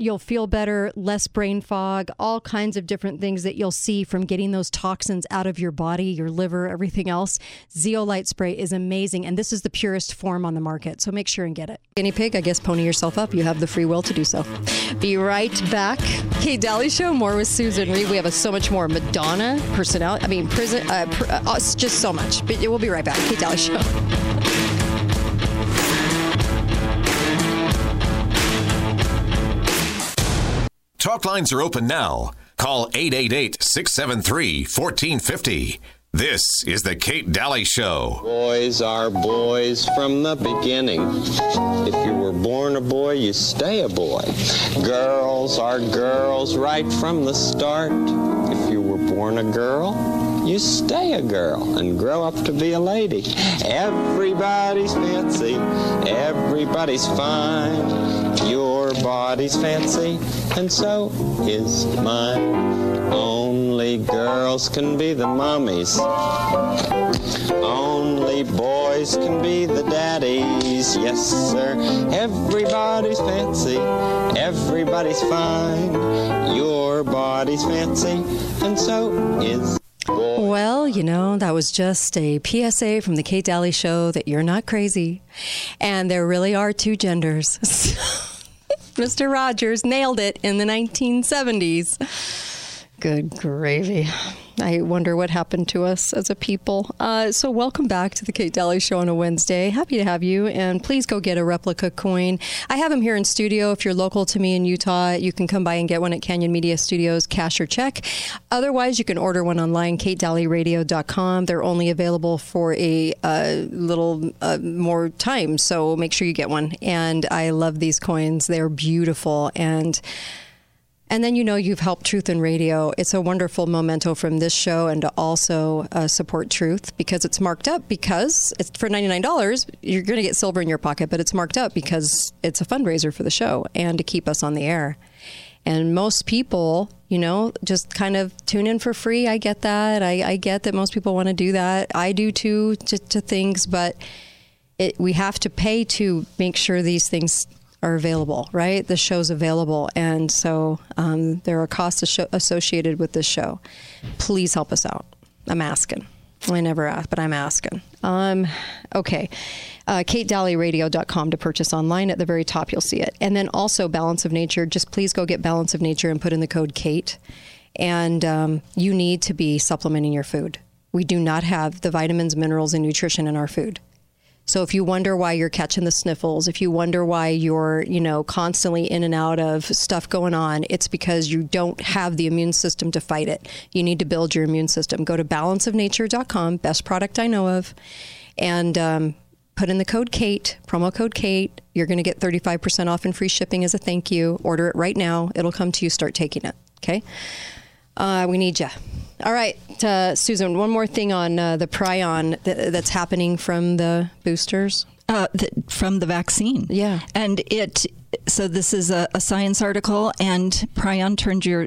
You'll 0.00 0.18
feel 0.18 0.46
better, 0.46 0.90
less 0.96 1.28
brain 1.28 1.60
fog, 1.60 2.08
all 2.18 2.40
kinds 2.40 2.78
of 2.78 2.86
different 2.86 3.20
things 3.20 3.42
that 3.42 3.56
you'll 3.56 3.70
see 3.70 4.02
from 4.02 4.24
getting 4.24 4.50
those 4.50 4.70
toxins 4.70 5.26
out 5.30 5.46
of 5.46 5.58
your 5.58 5.72
body, 5.72 6.04
your 6.04 6.30
liver, 6.30 6.66
everything 6.66 7.10
else. 7.10 7.38
Zeolite 7.70 8.26
spray 8.26 8.56
is 8.56 8.72
amazing, 8.72 9.26
and 9.26 9.36
this 9.36 9.52
is 9.52 9.60
the 9.60 9.68
purest 9.68 10.14
form 10.14 10.46
on 10.46 10.54
the 10.54 10.60
market, 10.62 11.02
so 11.02 11.12
make 11.12 11.28
sure 11.28 11.44
and 11.44 11.54
get 11.54 11.68
it. 11.68 11.82
Guinea 11.96 12.12
pig, 12.12 12.34
I 12.34 12.40
guess 12.40 12.58
pony 12.58 12.82
yourself 12.82 13.18
up. 13.18 13.34
You 13.34 13.42
have 13.42 13.60
the 13.60 13.66
free 13.66 13.84
will 13.84 14.00
to 14.00 14.14
do 14.14 14.24
so. 14.24 14.42
Be 15.00 15.18
right 15.18 15.70
back. 15.70 15.98
Kate 16.40 16.62
Daly 16.62 16.88
Show, 16.88 17.12
more 17.12 17.36
with 17.36 17.48
Susan 17.48 17.92
Reed. 17.92 18.08
We 18.08 18.16
have 18.16 18.24
a, 18.24 18.30
so 18.30 18.50
much 18.50 18.70
more 18.70 18.88
Madonna, 18.88 19.60
personnel, 19.74 20.16
I 20.22 20.28
mean, 20.28 20.48
prison, 20.48 20.88
uh, 20.88 21.08
pr- 21.10 21.26
uh, 21.28 21.60
just 21.76 22.00
so 22.00 22.10
much. 22.10 22.46
But 22.46 22.58
we'll 22.60 22.78
be 22.78 22.88
right 22.88 23.04
back. 23.04 23.18
Kate 23.28 23.38
Daly 23.38 23.58
Show. 23.58 24.29
Talk 31.00 31.24
lines 31.24 31.50
are 31.50 31.62
open 31.62 31.86
now. 31.86 32.32
Call 32.58 32.90
888 32.92 33.62
673 33.62 34.64
1450. 34.64 35.80
This 36.12 36.42
is 36.66 36.82
the 36.82 36.94
Kate 36.94 37.32
Daly 37.32 37.64
Show. 37.64 38.20
Boys 38.22 38.82
are 38.82 39.08
boys 39.08 39.88
from 39.94 40.22
the 40.22 40.36
beginning. 40.36 41.00
If 41.88 42.06
you 42.06 42.12
were 42.12 42.34
born 42.34 42.76
a 42.76 42.82
boy, 42.82 43.12
you 43.12 43.32
stay 43.32 43.80
a 43.80 43.88
boy. 43.88 44.20
Girls 44.84 45.58
are 45.58 45.78
girls 45.78 46.58
right 46.58 46.84
from 46.92 47.24
the 47.24 47.32
start. 47.32 47.92
If 48.52 48.70
you 48.70 48.82
were 48.82 48.98
born 48.98 49.38
a 49.38 49.44
girl, 49.44 49.94
you 50.46 50.58
stay 50.58 51.14
a 51.14 51.22
girl 51.22 51.78
and 51.78 51.98
grow 51.98 52.22
up 52.22 52.34
to 52.44 52.52
be 52.52 52.72
a 52.72 52.80
lady. 52.80 53.24
Everybody's 53.64 54.94
fancy, 54.94 55.54
everybody's 56.08 57.06
fine. 57.06 58.36
Your 58.48 58.92
body's 59.02 59.56
fancy, 59.56 60.18
and 60.56 60.72
so 60.72 61.10
is 61.42 61.86
mine. 61.96 62.54
Only 63.12 63.98
girls 63.98 64.68
can 64.68 64.96
be 64.96 65.14
the 65.14 65.26
mummies. 65.26 65.98
Only 67.50 68.44
boys 68.44 69.16
can 69.16 69.42
be 69.42 69.66
the 69.66 69.82
daddies. 69.82 70.96
Yes, 70.96 71.50
sir. 71.50 71.76
Everybody's 72.12 73.18
fancy. 73.18 73.78
Everybody's 74.38 75.20
fine. 75.22 76.54
Your 76.54 77.02
body's 77.02 77.64
fancy, 77.64 78.22
and 78.64 78.78
so 78.78 79.12
is 79.40 79.79
well, 80.16 80.88
you 80.88 81.02
know, 81.02 81.36
that 81.38 81.52
was 81.52 81.70
just 81.70 82.16
a 82.16 82.40
PSA 82.44 83.02
from 83.02 83.16
the 83.16 83.22
Kate 83.22 83.44
Daly 83.44 83.70
Show 83.70 84.10
that 84.12 84.28
you're 84.28 84.42
not 84.42 84.66
crazy. 84.66 85.22
And 85.80 86.10
there 86.10 86.26
really 86.26 86.54
are 86.54 86.72
two 86.72 86.96
genders. 86.96 87.58
Mr. 88.94 89.30
Rogers 89.30 89.84
nailed 89.84 90.20
it 90.20 90.38
in 90.42 90.58
the 90.58 90.64
1970s. 90.64 92.49
Good 93.00 93.30
gravy. 93.38 94.08
I 94.60 94.82
wonder 94.82 95.16
what 95.16 95.30
happened 95.30 95.68
to 95.68 95.84
us 95.84 96.12
as 96.12 96.28
a 96.28 96.34
people. 96.34 96.94
Uh, 97.00 97.32
so, 97.32 97.50
welcome 97.50 97.88
back 97.88 98.14
to 98.16 98.26
the 98.26 98.32
Kate 98.32 98.52
Daly 98.52 98.78
Show 98.78 98.98
on 98.98 99.08
a 99.08 99.14
Wednesday. 99.14 99.70
Happy 99.70 99.96
to 99.96 100.04
have 100.04 100.22
you, 100.22 100.48
and 100.48 100.84
please 100.84 101.06
go 101.06 101.18
get 101.18 101.38
a 101.38 101.44
replica 101.44 101.90
coin. 101.90 102.38
I 102.68 102.76
have 102.76 102.90
them 102.90 103.00
here 103.00 103.16
in 103.16 103.24
studio. 103.24 103.72
If 103.72 103.86
you're 103.86 103.94
local 103.94 104.26
to 104.26 104.38
me 104.38 104.54
in 104.54 104.66
Utah, 104.66 105.12
you 105.12 105.32
can 105.32 105.46
come 105.46 105.64
by 105.64 105.76
and 105.76 105.88
get 105.88 106.02
one 106.02 106.12
at 106.12 106.20
Canyon 106.20 106.52
Media 106.52 106.76
Studios, 106.76 107.26
cash 107.26 107.58
or 107.58 107.66
check. 107.66 108.04
Otherwise, 108.50 108.98
you 108.98 109.06
can 109.06 109.16
order 109.16 109.42
one 109.42 109.58
online, 109.58 109.96
katedalyradio.com. 109.96 111.46
They're 111.46 111.62
only 111.62 111.88
available 111.88 112.36
for 112.36 112.74
a 112.74 113.14
uh, 113.22 113.64
little 113.70 114.30
uh, 114.42 114.58
more 114.58 115.08
time, 115.08 115.56
so 115.56 115.96
make 115.96 116.12
sure 116.12 116.28
you 116.28 116.34
get 116.34 116.50
one. 116.50 116.74
And 116.82 117.24
I 117.30 117.48
love 117.48 117.78
these 117.78 117.98
coins, 117.98 118.46
they're 118.46 118.68
beautiful. 118.68 119.50
And 119.56 119.98
and 121.10 121.24
then 121.24 121.34
you 121.34 121.42
know 121.42 121.56
you've 121.56 121.80
helped 121.80 122.06
Truth 122.06 122.28
in 122.28 122.40
Radio. 122.40 122.92
It's 122.96 123.12
a 123.12 123.20
wonderful 123.20 123.66
memento 123.66 124.14
from 124.14 124.38
this 124.38 124.54
show 124.54 124.86
and 124.86 125.02
to 125.02 125.12
also 125.16 125.86
uh, 125.90 126.06
support 126.06 126.50
Truth 126.50 126.96
because 126.96 127.24
it's 127.24 127.40
marked 127.40 127.66
up 127.66 127.88
because 127.88 128.54
it's 128.60 128.70
for 128.78 128.88
$99. 128.88 129.68
You're 129.82 130.02
going 130.02 130.18
to 130.18 130.22
get 130.22 130.36
silver 130.36 130.62
in 130.62 130.68
your 130.68 130.78
pocket, 130.78 131.10
but 131.10 131.18
it's 131.18 131.34
marked 131.34 131.58
up 131.58 131.74
because 131.74 132.32
it's 132.44 132.60
a 132.60 132.64
fundraiser 132.64 133.12
for 133.12 133.24
the 133.24 133.30
show 133.30 133.66
and 133.74 133.98
to 133.98 134.04
keep 134.04 134.28
us 134.28 134.44
on 134.44 134.54
the 134.54 134.64
air. 134.64 134.96
And 135.66 135.94
most 135.94 136.26
people, 136.26 136.90
you 137.08 137.18
know, 137.18 137.52
just 137.64 137.92
kind 137.92 138.16
of 138.16 138.34
tune 138.46 138.68
in 138.68 138.78
for 138.78 138.94
free. 138.94 139.26
I 139.26 139.36
get 139.36 139.62
that. 139.62 140.02
I, 140.04 140.22
I 140.22 140.36
get 140.36 140.62
that 140.62 140.74
most 140.74 140.94
people 140.94 141.14
want 141.14 141.26
to 141.26 141.34
do 141.34 141.52
that. 141.52 141.90
I 141.92 142.12
do 142.12 142.30
too 142.30 142.76
to, 142.76 142.98
to 142.98 143.20
things, 143.20 143.66
but 143.66 143.96
it, 144.78 144.98
we 144.98 145.12
have 145.14 145.40
to 145.40 145.50
pay 145.50 145.84
to 145.84 146.24
make 146.38 146.56
sure 146.56 146.82
these 146.82 147.08
things 147.08 147.46
are 147.82 147.94
available, 147.94 148.48
right? 148.52 148.86
The 148.86 148.96
show's 148.96 149.30
available. 149.30 149.88
And 149.96 150.30
so 150.30 150.78
um, 150.96 151.40
there 151.40 151.60
are 151.60 151.66
costs 151.66 152.02
associated 152.02 152.98
with 152.98 153.12
this 153.12 153.26
show. 153.26 153.60
Please 154.18 154.54
help 154.54 154.72
us 154.72 154.84
out. 154.84 155.06
I'm 155.48 155.62
asking. 155.62 156.06
I 156.48 156.60
never 156.60 156.86
ask, 156.86 157.10
but 157.10 157.18
I'm 157.18 157.32
asking. 157.32 157.82
Um, 158.02 158.46
okay. 158.94 159.28
Uh, 159.86 159.98
KateDalyRadio.com 159.98 161.30
to 161.30 161.36
purchase 161.36 161.72
online. 161.72 162.10
At 162.10 162.18
the 162.18 162.24
very 162.24 162.44
top, 162.44 162.72
you'll 162.72 162.80
see 162.80 163.00
it. 163.00 163.14
And 163.20 163.36
then 163.36 163.48
also 163.52 163.88
Balance 163.88 164.24
of 164.24 164.32
Nature. 164.32 164.64
Just 164.66 164.90
please 164.90 165.12
go 165.12 165.26
get 165.26 165.42
Balance 165.42 165.74
of 165.74 165.82
Nature 165.82 166.10
and 166.10 166.20
put 166.20 166.32
in 166.32 166.40
the 166.40 166.46
code 166.46 166.74
KATE. 166.74 167.18
And 167.76 168.24
um, 168.24 168.62
you 168.74 168.94
need 168.94 169.22
to 169.22 169.34
be 169.34 169.58
supplementing 169.58 170.12
your 170.12 170.24
food. 170.24 170.58
We 170.92 171.04
do 171.04 171.18
not 171.18 171.44
have 171.44 171.82
the 171.82 171.90
vitamins, 171.90 172.36
minerals, 172.36 172.74
and 172.74 172.84
nutrition 172.84 173.26
in 173.26 173.36
our 173.36 173.48
food. 173.48 173.80
So 174.46 174.62
if 174.62 174.74
you 174.74 174.82
wonder 174.82 175.16
why 175.16 175.34
you're 175.34 175.48
catching 175.48 175.84
the 175.84 175.92
sniffles, 175.92 176.48
if 176.48 176.60
you 176.60 176.72
wonder 176.72 177.04
why 177.04 177.28
you're, 177.28 177.84
you 177.86 178.00
know, 178.00 178.24
constantly 178.24 178.90
in 178.90 179.04
and 179.04 179.14
out 179.14 179.38
of 179.38 179.64
stuff 179.64 180.08
going 180.08 180.34
on, 180.34 180.64
it's 180.68 180.88
because 180.88 181.28
you 181.28 181.44
don't 181.44 181.80
have 181.80 182.16
the 182.16 182.26
immune 182.26 182.52
system 182.52 182.90
to 182.90 183.00
fight 183.00 183.28
it. 183.28 183.48
You 183.72 183.84
need 183.84 184.00
to 184.00 184.04
build 184.04 184.34
your 184.34 184.42
immune 184.44 184.66
system. 184.66 185.04
Go 185.04 185.16
to 185.16 185.24
balanceofnature.com, 185.24 186.56
best 186.56 186.84
product 186.84 187.20
I 187.20 187.28
know 187.28 187.46
of, 187.46 187.74
and 188.36 188.76
um, 188.76 189.14
put 189.54 189.68
in 189.68 189.78
the 189.78 189.84
code 189.84 190.10
Kate, 190.10 190.58
promo 190.66 190.92
code 190.92 191.14
Kate. 191.14 191.60
You're 191.74 191.86
going 191.86 191.98
to 191.98 192.02
get 192.02 192.18
35% 192.18 192.88
off 192.88 193.04
and 193.04 193.14
free 193.14 193.28
shipping 193.28 193.62
as 193.62 193.74
a 193.74 193.78
thank 193.78 194.10
you. 194.10 194.40
Order 194.42 194.68
it 194.68 194.74
right 194.74 194.96
now. 194.96 195.30
It'll 195.36 195.52
come 195.52 195.70
to 195.70 195.86
you. 195.86 195.90
Start 195.90 196.14
taking 196.14 196.44
it. 196.44 196.56
Okay. 196.78 197.02
Uh, 197.96 198.26
we 198.28 198.38
need 198.38 198.60
you. 198.60 198.68
All 199.24 199.32
right, 199.32 199.58
uh, 199.84 200.14
Susan. 200.14 200.56
One 200.56 200.70
more 200.70 200.86
thing 200.86 201.12
on 201.12 201.38
uh, 201.38 201.56
the 201.56 201.66
prion 201.66 202.42
th- 202.42 202.72
that's 202.72 202.90
happening 202.90 203.36
from 203.36 203.76
the 203.76 204.10
boosters. 204.24 204.86
Uh, 205.08 205.26
th- 205.36 205.52
from 205.68 205.98
the 205.98 206.06
vaccine. 206.06 206.66
Yeah. 206.70 207.00
And 207.14 207.42
it, 207.50 207.84
so 208.28 208.48
this 208.48 208.72
is 208.72 208.90
a, 208.90 209.08
a 209.12 209.20
science 209.20 209.60
article, 209.60 210.12
and 210.20 210.52
prion 210.74 211.18
turned 211.18 211.44
your, 211.44 211.66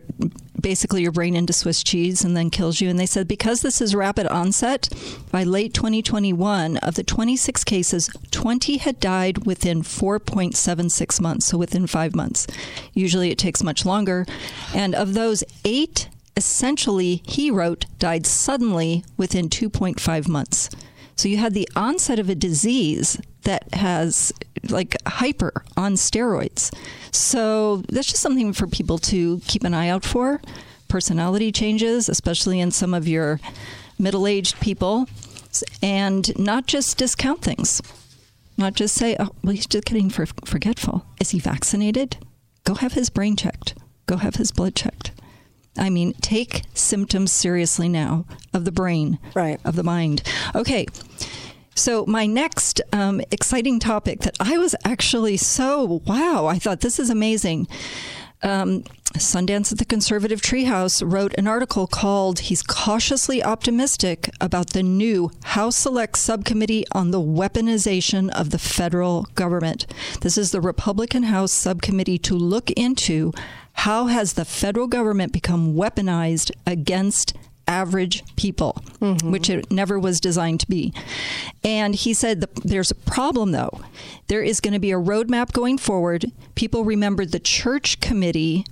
basically 0.60 1.02
your 1.04 1.12
brain 1.12 1.36
into 1.36 1.54
Swiss 1.54 1.84
cheese 1.84 2.24
and 2.24 2.36
then 2.36 2.50
kills 2.50 2.80
you. 2.82 2.90
And 2.90 2.98
they 2.98 3.06
said 3.06 3.28
because 3.28 3.62
this 3.62 3.82
is 3.82 3.94
rapid 3.94 4.26
onset, 4.28 4.90
by 5.30 5.44
late 5.44 5.74
2021, 5.74 6.78
of 6.78 6.96
the 6.96 7.04
26 7.04 7.64
cases, 7.66 8.10
20 8.32 8.78
had 8.78 9.00
died 9.00 9.46
within 9.46 9.84
4.76 9.84 11.22
months, 11.22 11.46
so 11.48 11.58
within 11.58 11.86
five 11.86 12.16
months. 12.16 12.48
Usually 12.94 13.30
it 13.30 13.38
takes 13.38 13.62
much 13.62 13.86
longer. 13.86 14.26
And 14.74 14.96
of 14.96 15.14
those, 15.14 15.44
eight 15.66 16.08
essentially, 16.36 17.22
he 17.26 17.52
wrote, 17.52 17.86
died 18.00 18.26
suddenly 18.26 19.04
within 19.18 19.50
2.5 19.50 20.28
months. 20.28 20.70
So 21.16 21.28
you 21.30 21.38
had 21.38 21.54
the 21.54 21.70
onset 21.76 22.20
of 22.20 22.30
a 22.30 22.36
disease 22.36 23.20
that 23.44 23.74
has 23.74 24.34
like 24.70 24.96
hyper 25.06 25.64
on 25.78 25.94
steroids. 25.94 26.74
So 27.12 27.84
that's 27.90 28.08
just 28.08 28.22
something 28.22 28.54
for 28.54 28.68
people 28.68 28.98
to 29.00 29.40
keep 29.46 29.64
an 29.64 29.74
eye 29.74 29.90
out 29.90 30.04
for. 30.04 30.42
Personality 30.88 31.52
changes, 31.52 32.10
especially 32.10 32.60
in 32.60 32.72
some 32.72 32.94
of 32.94 33.08
your 33.08 33.40
middle 34.00 34.26
aged 34.28 34.60
people, 34.60 35.08
and 35.82 36.38
not 36.40 36.66
just 36.66 36.98
discount 36.98 37.42
things. 37.42 37.82
Not 38.58 38.74
just 38.76 38.96
say, 38.96 39.16
oh, 39.20 39.30
well, 39.44 39.54
he's 39.54 39.66
just 39.66 39.86
getting 39.86 40.10
forgetful. 40.10 41.06
Is 41.20 41.32
he 41.32 41.40
vaccinated? 41.40 42.18
Go 42.64 42.76
have 42.76 42.94
his 42.94 43.10
brain 43.10 43.36
checked. 43.36 43.76
Go 44.06 44.18
have 44.18 44.36
his 44.36 44.52
blood 44.52 44.76
checked. 44.76 45.12
I 45.78 45.90
mean, 45.90 46.14
take 46.14 46.64
symptoms 46.74 47.32
seriously 47.32 47.90
now 47.90 48.26
of 48.54 48.66
the 48.66 48.72
brain, 48.72 49.20
right. 49.34 49.60
of 49.66 49.76
the 49.76 49.84
mind. 49.84 50.22
Okay. 50.54 50.86
So, 51.76 52.06
my 52.06 52.28
next 52.28 52.82
um, 52.92 53.22
exciting 53.32 53.80
topic 53.80 54.20
that 54.20 54.38
I 54.40 54.60
was 54.60 54.76
actually 54.86 55.38
so 55.38 56.02
wow, 56.06 56.46
I 56.46 56.60
thought 56.60 56.82
this 56.82 57.00
is 57.00 57.10
amazing. 57.10 57.68
Um, 58.44 58.84
Sundance 59.18 59.72
at 59.72 59.78
the 59.78 59.86
Conservative 59.86 60.42
Treehouse 60.42 61.04
wrote 61.06 61.34
an 61.38 61.48
article 61.48 61.88
called 61.88 62.40
He's 62.40 62.64
Cautiously 62.64 63.44
Optimistic 63.44 64.30
About 64.42 64.72
the 64.72 64.84
New 64.84 65.32
House 65.44 65.78
Select 65.78 66.18
Subcommittee 66.18 66.84
on 66.92 67.12
the 67.12 67.22
Weaponization 67.22 68.30
of 68.32 68.50
the 68.50 68.58
Federal 68.58 69.28
Government. 69.36 69.86
This 70.22 70.38
is 70.38 70.52
the 70.52 70.62
Republican 70.62 71.24
House 71.24 71.52
Subcommittee 71.52 72.18
to 72.20 72.36
look 72.36 72.72
into 72.72 73.32
how 73.74 74.08
has 74.08 74.34
the 74.34 74.46
federal 74.46 74.88
government 74.88 75.34
become 75.34 75.74
weaponized 75.74 76.52
against 76.66 77.34
average 77.68 78.24
people, 78.36 78.78
mm-hmm. 79.00 79.32
which 79.32 79.50
it 79.50 79.72
never 79.72 80.00
was 80.00 80.20
designed 80.20 80.60
to 80.62 80.68
be. 80.68 80.94
And 81.64 81.96
he 81.96 82.14
said 82.14 82.42
the, 82.42 82.50
there's 82.64 82.92
a 82.92 82.96
problem, 82.96 83.52
though. 83.52 83.82
There 84.28 84.44
is 84.44 84.60
going 84.60 84.74
to 84.74 84.80
be 84.80 84.92
a 84.92 84.98
roadmap 84.98 85.54
going 85.54 85.78
forward. 85.78 86.26
People 86.56 86.84
remember 86.84 87.26
the 87.26 87.40
church 87.40 88.00
committee. 88.00 88.66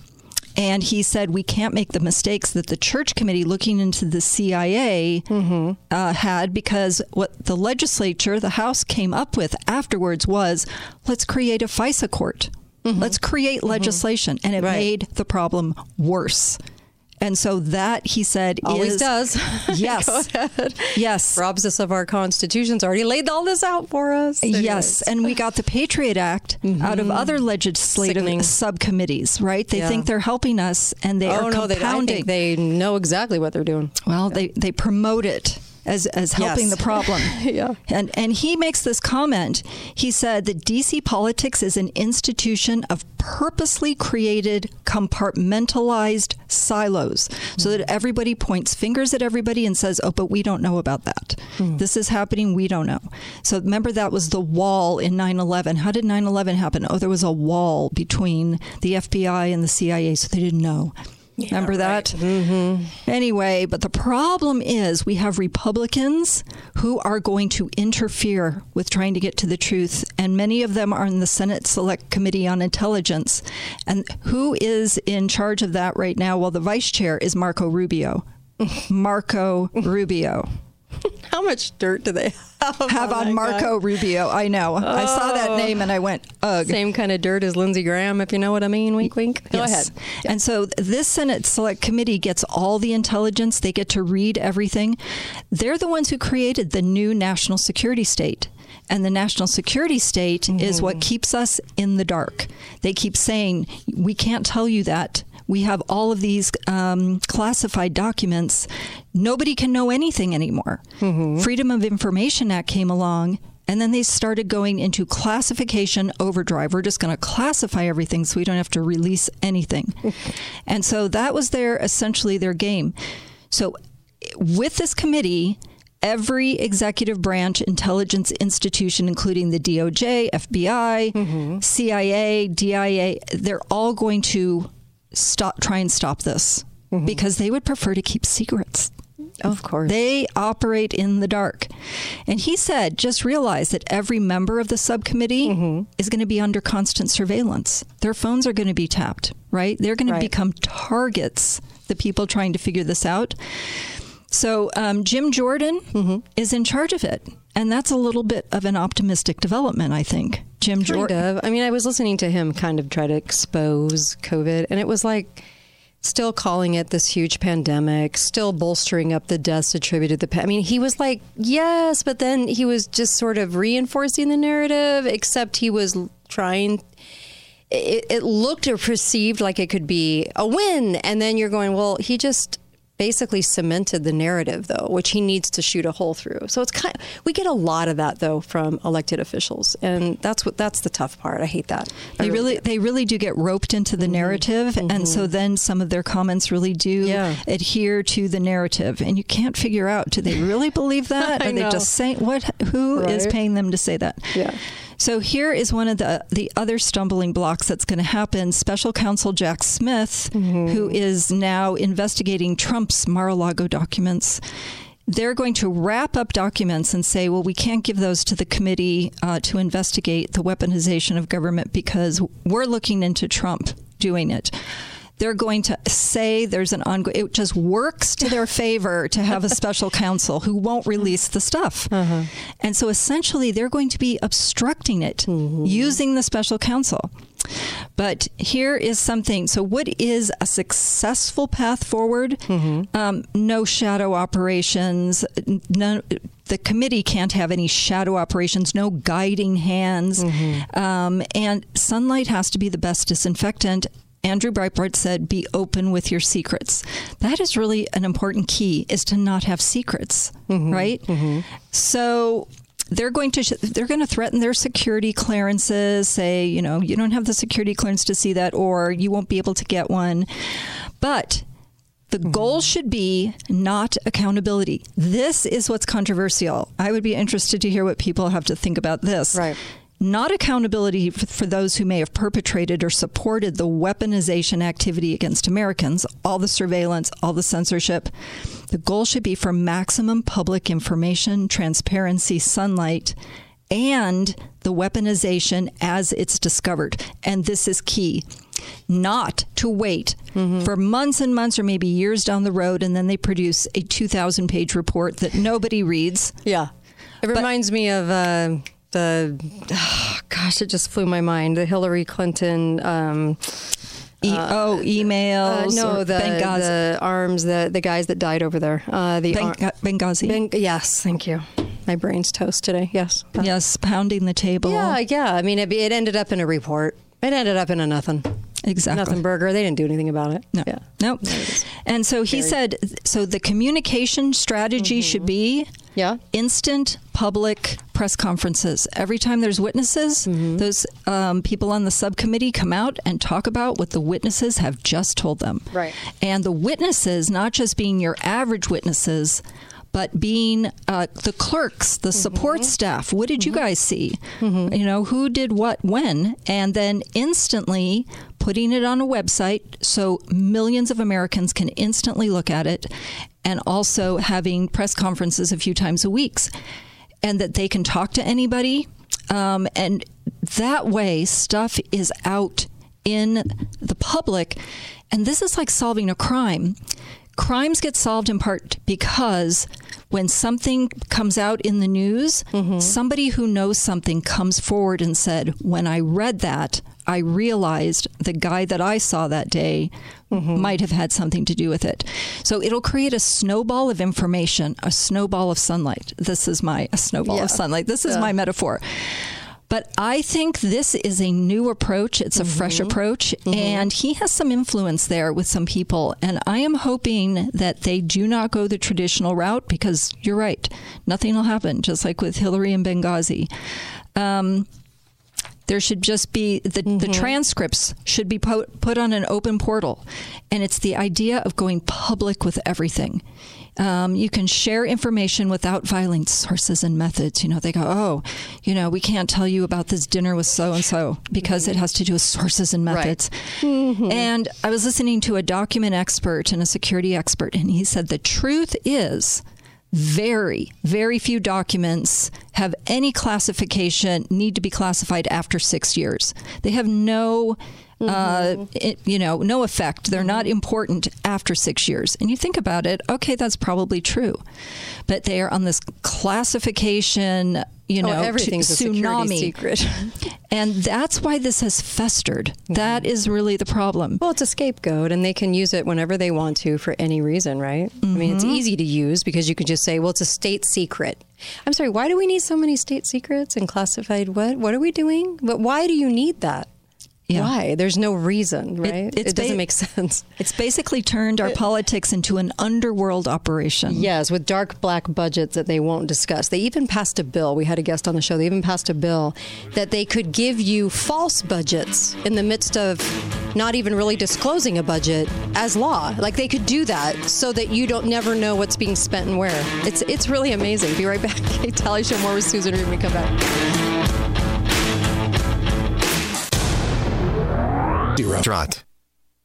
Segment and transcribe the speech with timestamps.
[0.57, 4.19] And he said, we can't make the mistakes that the church committee looking into the
[4.19, 5.71] CIA mm-hmm.
[5.89, 10.65] uh, had because what the legislature, the House, came up with afterwards was
[11.07, 12.49] let's create a FISA court.
[12.83, 12.99] Mm-hmm.
[12.99, 14.39] Let's create legislation.
[14.43, 14.75] And it right.
[14.75, 16.57] made the problem worse.
[17.21, 19.35] And so that he said always is, does.
[19.79, 20.27] Yes,
[20.97, 24.43] yes, robs us of our constitution's already laid all this out for us.
[24.43, 24.63] Anyways.
[24.63, 26.81] Yes, and we got the Patriot Act mm-hmm.
[26.81, 28.41] out of other legislative Sickening.
[28.41, 29.39] subcommittees.
[29.39, 29.67] Right?
[29.67, 29.87] They yeah.
[29.87, 32.25] think they're helping us, and they oh, are no, compounding.
[32.25, 33.91] They, they know exactly what they're doing.
[34.07, 34.33] Well, yeah.
[34.33, 36.77] they they promote it as, as helping yes.
[36.77, 37.21] the problem.
[37.41, 37.73] yeah.
[37.87, 39.63] And and he makes this comment.
[39.95, 47.61] He said that DC politics is an institution of purposely created compartmentalized silos mm-hmm.
[47.61, 51.05] so that everybody points fingers at everybody and says, "Oh, but we don't know about
[51.05, 51.35] that.
[51.57, 51.77] Mm-hmm.
[51.77, 53.01] This is happening, we don't know."
[53.43, 55.77] So remember that was the wall in 9/11.
[55.77, 56.85] How did 9/11 happen?
[56.89, 60.93] Oh, there was a wall between the FBI and the CIA, so they didn't know.
[61.37, 62.13] Yeah, Remember that?
[62.13, 62.21] Right.
[62.21, 63.09] Mm-hmm.
[63.09, 66.43] Anyway, but the problem is we have Republicans
[66.77, 70.73] who are going to interfere with trying to get to the truth, and many of
[70.73, 73.41] them are in the Senate Select Committee on Intelligence.
[73.87, 76.37] And who is in charge of that right now?
[76.37, 78.25] Well, the vice chair is Marco Rubio.
[78.89, 80.47] Marco Rubio.
[81.31, 83.85] How much dirt do they have, have on, on Marco guy?
[83.85, 84.29] Rubio?
[84.29, 84.75] I know.
[84.75, 84.85] Oh.
[84.85, 86.67] I saw that name and I went, ugh.
[86.67, 88.95] Same kind of dirt as Lindsey Graham, if you know what I mean.
[88.95, 89.49] Wink, wink.
[89.51, 89.89] Go yes.
[89.89, 90.03] ahead.
[90.25, 93.59] And so this Senate Select Committee gets all the intelligence.
[93.59, 94.97] They get to read everything.
[95.51, 98.49] They're the ones who created the new national security state.
[98.89, 100.59] And the national security state mm-hmm.
[100.59, 102.47] is what keeps us in the dark.
[102.81, 107.93] They keep saying, we can't tell you that we have all of these um, classified
[107.93, 108.69] documents.
[109.13, 110.81] Nobody can know anything anymore.
[111.01, 111.39] Mm-hmm.
[111.39, 113.37] Freedom of Information Act came along.
[113.67, 116.73] And then they started going into classification overdrive.
[116.73, 119.93] We're just going to classify everything so we don't have to release anything.
[120.65, 122.93] and so that was their essentially their game.
[123.49, 123.75] So
[124.37, 125.59] with this committee,
[126.01, 131.59] every executive branch intelligence institution, including the DOJ, FBI, mm-hmm.
[131.59, 134.69] CIA, DIA, they're all going to
[135.13, 137.05] stop try and stop this mm-hmm.
[137.05, 138.91] because they would prefer to keep secrets.
[139.43, 139.89] Of course.
[139.89, 141.67] They operate in the dark.
[142.27, 145.91] And he said, just realize that every member of the subcommittee mm-hmm.
[145.97, 147.83] is going to be under constant surveillance.
[148.01, 149.77] Their phones are going to be tapped, right?
[149.79, 153.33] They're going to become targets, the people trying to figure this out.
[154.29, 156.17] So um, Jim Jordan mm-hmm.
[156.37, 157.27] is in charge of it.
[157.55, 160.43] And that's a little bit of an optimistic development, I think.
[160.61, 161.39] Jim Jordan.
[161.43, 164.87] I mean, I was listening to him kind of try to expose COVID, and it
[164.87, 165.43] was like
[166.01, 170.41] still calling it this huge pandemic, still bolstering up the deaths attributed to the.
[170.41, 174.37] I mean, he was like, yes, but then he was just sort of reinforcing the
[174.37, 175.97] narrative, except he was
[176.29, 176.83] trying.
[177.69, 181.73] It, it looked or perceived like it could be a win, and then you're going,
[181.73, 182.59] well, he just
[183.01, 186.41] basically cemented the narrative, though, which he needs to shoot a hole through.
[186.47, 186.93] So it's kind.
[186.93, 190.81] Of, we get a lot of that though from elected officials, and that's what that's
[190.81, 191.41] the tough part.
[191.41, 191.91] I hate that.
[192.19, 194.13] They really, they really do get roped into the mm-hmm.
[194.13, 195.31] narrative, and so mm-hmm.
[195.31, 197.35] then some of their comments really do Yeah.
[197.47, 201.41] adhere to the narrative, and you can't figure out do they really believe that?
[201.45, 202.43] or they just saying what?
[202.71, 203.33] Who is Right.
[203.33, 204.19] paying them to say that?
[204.35, 204.53] Yeah.
[205.01, 208.51] So here is one of the the other stumbling blocks that's going to happen.
[208.51, 214.39] Special Counsel Jack Smith, who is now investigating Trump's Mar-a-Lago documents.
[215.07, 218.45] They're going to wrap up documents and say, well, we can't give those to the
[218.45, 224.51] committee uh, to investigate the weaponization of government because we're looking into Trump doing it.
[225.21, 227.15] They're going to say there's an ongoing.
[227.15, 230.89] It just works to their favor to have a special counsel who won't mm-hmm.
[230.89, 232.23] release the stuff, mm-hmm.
[232.59, 235.63] and so essentially they're going to be obstructing it mm-hmm.
[235.63, 237.11] using the special counsel.
[237.95, 239.45] But here is something.
[239.45, 242.41] So, what is a successful path forward?
[242.95, 245.23] Um, no shadow operations.
[245.69, 246.01] No,
[246.45, 248.73] the committee can't have any shadow operations.
[248.73, 250.23] No guiding hands.
[250.73, 253.85] Um, and sunlight has to be the best disinfectant.
[254.23, 256.83] Andrew Breitbart said, "Be open with your secrets."
[257.19, 260.71] That is really an important key: is to not have secrets, mm-hmm.
[260.71, 261.01] right?
[261.03, 261.39] Mm-hmm.
[261.71, 262.47] So
[262.89, 267.11] they're going to they're going to threaten their security clearances say you know you don't
[267.11, 270.25] have the security clearance to see that or you won't be able to get one.
[270.99, 271.43] But
[272.09, 272.31] the mm-hmm.
[272.31, 274.83] goal should be not accountability.
[274.95, 276.71] This is what's controversial.
[276.77, 279.35] I would be interested to hear what people have to think about this.
[279.35, 279.57] Right.
[280.01, 285.47] Not accountability for, for those who may have perpetrated or supported the weaponization activity against
[285.47, 288.09] Americans, all the surveillance, all the censorship.
[288.69, 293.13] The goal should be for maximum public information, transparency, sunlight,
[293.69, 297.01] and the weaponization as it's discovered.
[297.23, 298.23] And this is key.
[298.87, 300.15] Not to wait
[300.63, 303.81] for months and months or maybe years down the road and then they produce a
[303.81, 306.33] 2,000 page report that nobody reads.
[306.43, 306.69] Yeah.
[307.21, 308.57] It reminds me of uh,
[308.91, 309.37] the,
[310.29, 311.57] gosh, it just flew my mind.
[311.57, 312.83] The Hillary Clinton.
[312.85, 313.37] Um,
[314.23, 315.75] E- oh, uh, emails.
[315.75, 316.59] no, or the, Benghazi.
[316.59, 318.83] the arms, the the guys that died over there.
[318.87, 320.27] Uh, the Beng- ar- Benghazi.
[320.27, 321.41] Ben- yes, thank you.
[321.87, 322.91] My brain's toast today.
[322.93, 323.23] Yes.
[323.35, 324.69] Uh, yes, pounding the table.
[324.71, 325.33] Yeah, yeah.
[325.33, 326.95] I mean, it, it ended up in a report.
[327.23, 328.23] It ended up in a nothing.
[328.63, 328.97] Exactly.
[329.03, 329.51] Nothing burger.
[329.53, 330.45] They didn't do anything about it.
[330.53, 330.63] No.
[330.67, 330.77] Yeah.
[331.01, 331.21] Nope.
[331.87, 335.80] And so he said, so the communication strategy should be Mm-hmm.
[335.95, 336.17] Yeah.
[336.31, 338.87] instant public press conferences.
[338.95, 340.57] Every time there's witnesses, Mm-hmm.
[340.57, 344.81] those um, people on the subcommittee come out and talk about what the witnesses have
[344.83, 345.61] just told them.
[345.73, 345.93] Right.
[346.21, 349.43] And the witnesses, not just being your average witnesses,
[349.91, 353.11] but being uh, the clerks, the support staff.
[353.11, 354.13] What did you guys see?
[354.73, 356.35] You know, who did what when?
[356.47, 358.07] And then instantly
[358.39, 362.85] putting it on a website so millions of Americans can instantly look at it,
[363.43, 366.39] and also having press conferences a few times a week,
[367.21, 368.87] and that they can talk to anybody.
[369.29, 370.03] Um, and
[370.57, 372.67] that way, stuff is out
[373.03, 373.43] in
[373.81, 374.57] the public.
[375.11, 376.75] And this is like solving a crime.
[377.37, 379.67] Crimes get solved in part because
[380.09, 382.79] when something comes out in the news, mm-hmm.
[382.79, 388.33] somebody who knows something comes forward and said, When I read that, I realized the
[388.33, 389.89] guy that I saw that day
[390.31, 390.61] mm-hmm.
[390.61, 392.03] might have had something to do with it.
[392.43, 396.13] So it'll create a snowball of information, a snowball of sunlight.
[396.17, 397.43] This is my a snowball Yeah.
[397.45, 397.87] of sunlight.
[397.87, 398.21] This is Yeah.
[398.21, 398.81] my metaphor.
[399.71, 402.19] But I think this is a new approach.
[402.19, 402.87] It's a fresh mm-hmm.
[402.87, 403.33] approach.
[403.45, 403.57] Mm-hmm.
[403.57, 406.13] And he has some influence there with some people.
[406.21, 410.67] And I am hoping that they do not go the traditional route because you're right.
[411.07, 413.49] Nothing will happen, just like with Hillary and Benghazi.
[414.13, 414.67] Um,
[415.67, 417.11] there should just be the, the mm-hmm.
[417.13, 420.05] transcripts should be po- put on an open portal
[420.51, 423.21] and it's the idea of going public with everything
[423.77, 428.23] um, you can share information without violating sources and methods you know they go oh
[428.63, 431.75] you know we can't tell you about this dinner with so and so because it
[431.75, 433.29] has to do with sources and methods
[434.11, 438.09] and i was listening to a document expert and a security expert and he said
[438.09, 439.41] the truth is
[439.93, 446.33] very, very few documents have any classification, need to be classified after six years.
[446.61, 447.57] They have no.
[448.09, 450.09] Uh, it, you know, no effect.
[450.11, 452.17] They're not important after six years.
[452.19, 454.35] And you think about it, okay, that's probably true.
[455.07, 459.39] But they are on this classification, you Oh, know, everything's t- a security tsunami.
[459.39, 459.87] secret.
[460.51, 462.53] and that's why this has festered.
[462.69, 464.17] That is really the problem.
[464.21, 467.21] Well, it's a scapegoat, and they can use it whenever they want to for any
[467.21, 467.91] reason, right?
[468.01, 470.65] I mean, it's easy to use because you can just say, "Well, it's a state
[470.65, 471.23] secret."
[471.65, 471.89] I'm sorry.
[471.89, 474.29] Why do we need so many state secrets and classified?
[474.29, 474.57] What?
[474.57, 475.37] What are we doing?
[475.41, 476.67] But why do you need that?
[477.27, 477.41] Yeah.
[477.41, 477.75] Why?
[477.75, 478.93] There's no reason, right?
[478.93, 480.25] It, it's doesn't ba- make sense.
[480.37, 483.93] It's basically turned our politics into an underworld operation.
[483.95, 486.49] Yes, with dark black budgets that they won't discuss.
[486.49, 487.55] They even passed a bill.
[487.55, 488.37] We had a guest on the show.
[488.37, 489.33] They even passed a bill
[489.75, 492.99] that they could give you false budgets in the midst of
[493.55, 496.13] not even really disclosing a budget as law.
[496.17, 499.37] Like they could do that so that you don't never know what's being spent and
[499.37, 499.51] where.
[499.85, 500.97] It's it's really amazing.
[500.97, 501.37] Be right back.
[501.75, 504.30] Daly Show more with Susan Reed when we come back.
[508.21, 508.83] Trot.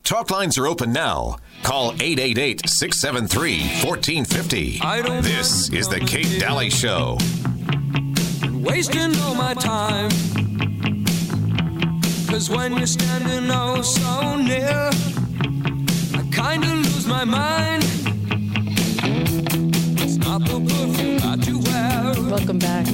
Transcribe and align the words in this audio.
Talk 0.04 0.30
lines 0.30 0.58
are 0.58 0.66
open 0.66 0.92
now. 0.92 1.36
Call 1.62 1.92
888 1.94 2.68
673 2.68 3.60
1450. 3.82 5.22
This 5.22 5.70
is 5.70 5.88
The 5.88 6.00
Kate 6.00 6.38
Daly 6.38 6.68
Show. 6.70 7.16
wasting 8.52 9.16
all 9.22 9.34
my 9.34 9.54
time. 9.54 10.10
Cause 12.28 12.50
when 12.50 12.76
you're 12.76 12.86
standing 12.86 13.50
oh 13.50 13.80
so 13.80 14.36
near, 14.36 14.90
I 16.14 16.22
kinda 16.30 16.66
lose 16.74 17.06
my 17.06 17.24
mind. 17.24 17.82
It's 20.02 20.16
not 20.16 20.42
the 20.44 20.60
perfume 20.60 21.18
that 21.18 21.46
you 21.46 21.58
wear. 21.60 22.30
Welcome 22.30 22.58
back. 22.58 22.84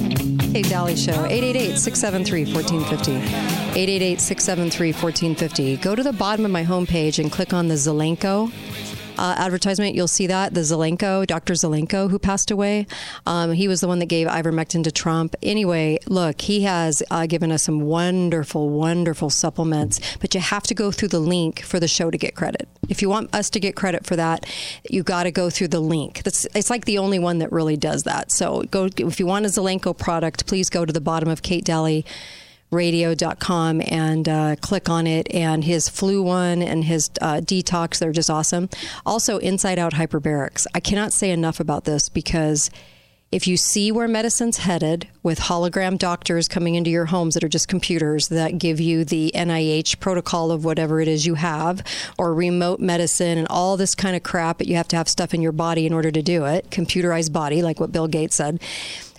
Kate 0.53 0.69
Daly 0.69 0.95
Show, 0.95 1.25
888 1.25 1.77
673 1.77 2.53
1450. 2.53 3.62
888 3.75 4.21
673 4.21 4.87
1450. 4.89 5.77
Go 5.77 5.95
to 5.95 6.03
the 6.03 6.13
bottom 6.13 6.45
of 6.45 6.51
my 6.51 6.63
homepage 6.63 7.17
and 7.17 7.31
click 7.31 7.53
on 7.53 7.69
the 7.69 7.73
Zelenko 7.73 8.51
uh, 9.17 9.35
advertisement. 9.37 9.95
You'll 9.95 10.07
see 10.07 10.27
that. 10.27 10.53
The 10.53 10.61
Zelenko, 10.61 11.25
Dr. 11.25 11.53
Zelenko, 11.53 12.09
who 12.09 12.19
passed 12.19 12.51
away. 12.51 12.85
Um, 13.25 13.53
he 13.53 13.67
was 13.67 13.81
the 13.81 13.87
one 13.87 13.97
that 13.97 14.05
gave 14.05 14.27
ivermectin 14.27 14.83
to 14.83 14.91
Trump. 14.91 15.35
Anyway, 15.41 15.97
look, 16.07 16.41
he 16.41 16.61
has 16.63 17.01
uh, 17.09 17.25
given 17.25 17.51
us 17.51 17.63
some 17.63 17.81
wonderful, 17.81 18.69
wonderful 18.69 19.31
supplements, 19.31 19.99
but 20.17 20.35
you 20.35 20.41
have 20.41 20.63
to 20.63 20.75
go 20.75 20.91
through 20.91 21.07
the 21.07 21.19
link 21.19 21.63
for 21.63 21.79
the 21.79 21.87
show 21.87 22.11
to 22.11 22.17
get 22.17 22.35
credit. 22.35 22.67
If 22.89 23.01
you 23.01 23.09
want 23.09 23.33
us 23.33 23.49
to 23.49 23.59
get 23.59 23.75
credit 23.75 24.05
for 24.05 24.15
that, 24.15 24.45
you 24.87 25.01
got 25.01 25.23
to 25.23 25.31
go 25.31 25.49
through 25.49 25.69
the 25.69 25.79
link. 25.79 26.21
That's 26.21 26.45
it's 26.53 26.69
like 26.69 26.85
the 26.85 26.99
only 26.99 27.17
one 27.17 27.39
that 27.39 27.51
really 27.51 27.77
does 27.77 28.03
that. 28.03 28.31
So 28.31 28.61
go 28.69 28.89
if 28.97 29.19
you 29.19 29.25
want 29.25 29.47
a 29.47 29.49
Zelenko 29.49 29.97
product, 29.97 30.45
please 30.45 30.69
go 30.69 30.85
to 30.85 30.93
the 30.93 31.01
bottom 31.01 31.29
of 31.29 31.41
Kate 31.41 31.65
Daly 31.65 32.05
radio.com 32.73 33.81
and 33.85 34.27
uh, 34.27 34.55
click 34.57 34.89
on 34.89 35.07
it. 35.07 35.33
And 35.33 35.63
his 35.63 35.87
flu 35.87 36.21
one 36.23 36.61
and 36.61 36.83
his 36.83 37.09
uh, 37.21 37.35
detox 37.35 37.99
they're 37.99 38.11
just 38.11 38.29
awesome. 38.29 38.69
Also 39.05 39.37
inside 39.37 39.79
out 39.79 39.93
hyperbarics. 39.93 40.65
I 40.73 40.79
cannot 40.79 41.13
say 41.13 41.31
enough 41.31 41.59
about 41.59 41.85
this 41.85 42.09
because 42.09 42.69
if 43.33 43.47
you 43.47 43.57
see 43.57 43.91
where 43.91 44.07
medicine's 44.07 44.57
headed 44.57 45.07
with 45.23 45.39
hologram 45.39 45.97
doctors 45.97 46.47
coming 46.47 46.75
into 46.75 46.91
your 46.91 47.05
homes 47.05 47.33
that 47.33 47.43
are 47.43 47.49
just 47.49 47.67
computers 47.67 48.27
that 48.27 48.59
give 48.59 48.79
you 48.79 49.03
the 49.03 49.31
NIH 49.33 49.99
protocol 49.99 50.51
of 50.51 50.63
whatever 50.63 51.01
it 51.01 51.07
is 51.07 51.25
you 51.25 51.33
have, 51.33 51.83
or 52.19 52.31
remote 52.35 52.79
medicine 52.79 53.39
and 53.39 53.47
all 53.47 53.75
this 53.75 53.95
kind 53.95 54.15
of 54.15 54.21
crap, 54.21 54.59
but 54.59 54.67
you 54.67 54.75
have 54.75 54.87
to 54.89 54.95
have 54.95 55.09
stuff 55.09 55.33
in 55.33 55.41
your 55.41 55.51
body 55.51 55.87
in 55.87 55.93
order 55.93 56.11
to 56.11 56.21
do 56.21 56.45
it, 56.45 56.69
computerized 56.69 57.33
body, 57.33 57.63
like 57.63 57.79
what 57.79 57.91
Bill 57.91 58.07
Gates 58.07 58.35
said, 58.35 58.61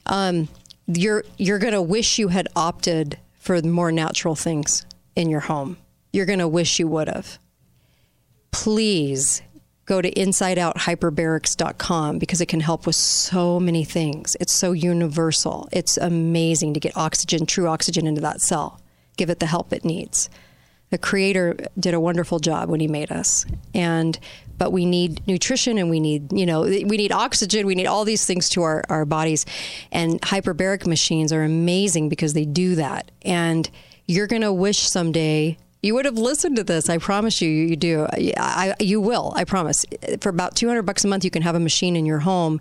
um, 0.06 0.46
you're, 0.86 1.24
you're 1.36 1.58
going 1.58 1.72
to 1.72 1.82
wish 1.82 2.16
you 2.16 2.28
had 2.28 2.46
opted 2.54 3.18
for 3.44 3.60
more 3.60 3.92
natural 3.92 4.34
things 4.34 4.86
in 5.14 5.28
your 5.28 5.40
home. 5.40 5.76
You're 6.14 6.24
going 6.24 6.38
to 6.38 6.48
wish 6.48 6.78
you 6.78 6.88
would 6.88 7.08
have. 7.08 7.38
Please 8.52 9.42
go 9.84 10.00
to 10.00 10.10
insideouthyperbarics.com 10.10 12.18
because 12.18 12.40
it 12.40 12.46
can 12.46 12.60
help 12.60 12.86
with 12.86 12.96
so 12.96 13.60
many 13.60 13.84
things. 13.84 14.34
It's 14.40 14.54
so 14.54 14.72
universal. 14.72 15.68
It's 15.72 15.98
amazing 15.98 16.72
to 16.72 16.80
get 16.80 16.96
oxygen, 16.96 17.44
true 17.44 17.68
oxygen 17.68 18.06
into 18.06 18.22
that 18.22 18.40
cell. 18.40 18.80
Give 19.18 19.28
it 19.28 19.40
the 19.40 19.46
help 19.46 19.74
it 19.74 19.84
needs. 19.84 20.30
The 20.88 20.96
creator 20.96 21.54
did 21.78 21.92
a 21.92 22.00
wonderful 22.00 22.38
job 22.38 22.70
when 22.70 22.80
he 22.80 22.88
made 22.88 23.12
us. 23.12 23.44
And 23.74 24.18
but 24.58 24.72
we 24.72 24.84
need 24.84 25.26
nutrition 25.26 25.78
and 25.78 25.90
we 25.90 26.00
need, 26.00 26.32
you 26.32 26.46
know, 26.46 26.62
we 26.62 26.84
need 26.84 27.12
oxygen, 27.12 27.66
we 27.66 27.74
need 27.74 27.86
all 27.86 28.04
these 28.04 28.24
things 28.24 28.48
to 28.50 28.62
our, 28.62 28.84
our 28.88 29.04
bodies. 29.04 29.46
And 29.92 30.20
hyperbaric 30.22 30.86
machines 30.86 31.32
are 31.32 31.42
amazing 31.42 32.08
because 32.08 32.32
they 32.34 32.44
do 32.44 32.76
that. 32.76 33.10
And 33.22 33.68
you're 34.06 34.26
going 34.26 34.42
to 34.42 34.52
wish 34.52 34.78
someday 34.78 35.56
you 35.84 35.94
would 35.94 36.06
have 36.06 36.16
listened 36.16 36.56
to 36.56 36.64
this. 36.64 36.88
I 36.88 36.96
promise 36.96 37.42
you, 37.42 37.50
you 37.50 37.76
do. 37.76 38.06
I, 38.10 38.74
you 38.80 39.02
will. 39.02 39.34
I 39.36 39.44
promise. 39.44 39.84
For 40.20 40.30
about 40.30 40.56
200 40.56 40.80
bucks 40.82 41.04
a 41.04 41.08
month, 41.08 41.24
you 41.24 41.30
can 41.30 41.42
have 41.42 41.54
a 41.54 41.60
machine 41.60 41.94
in 41.94 42.06
your 42.06 42.20
home, 42.20 42.58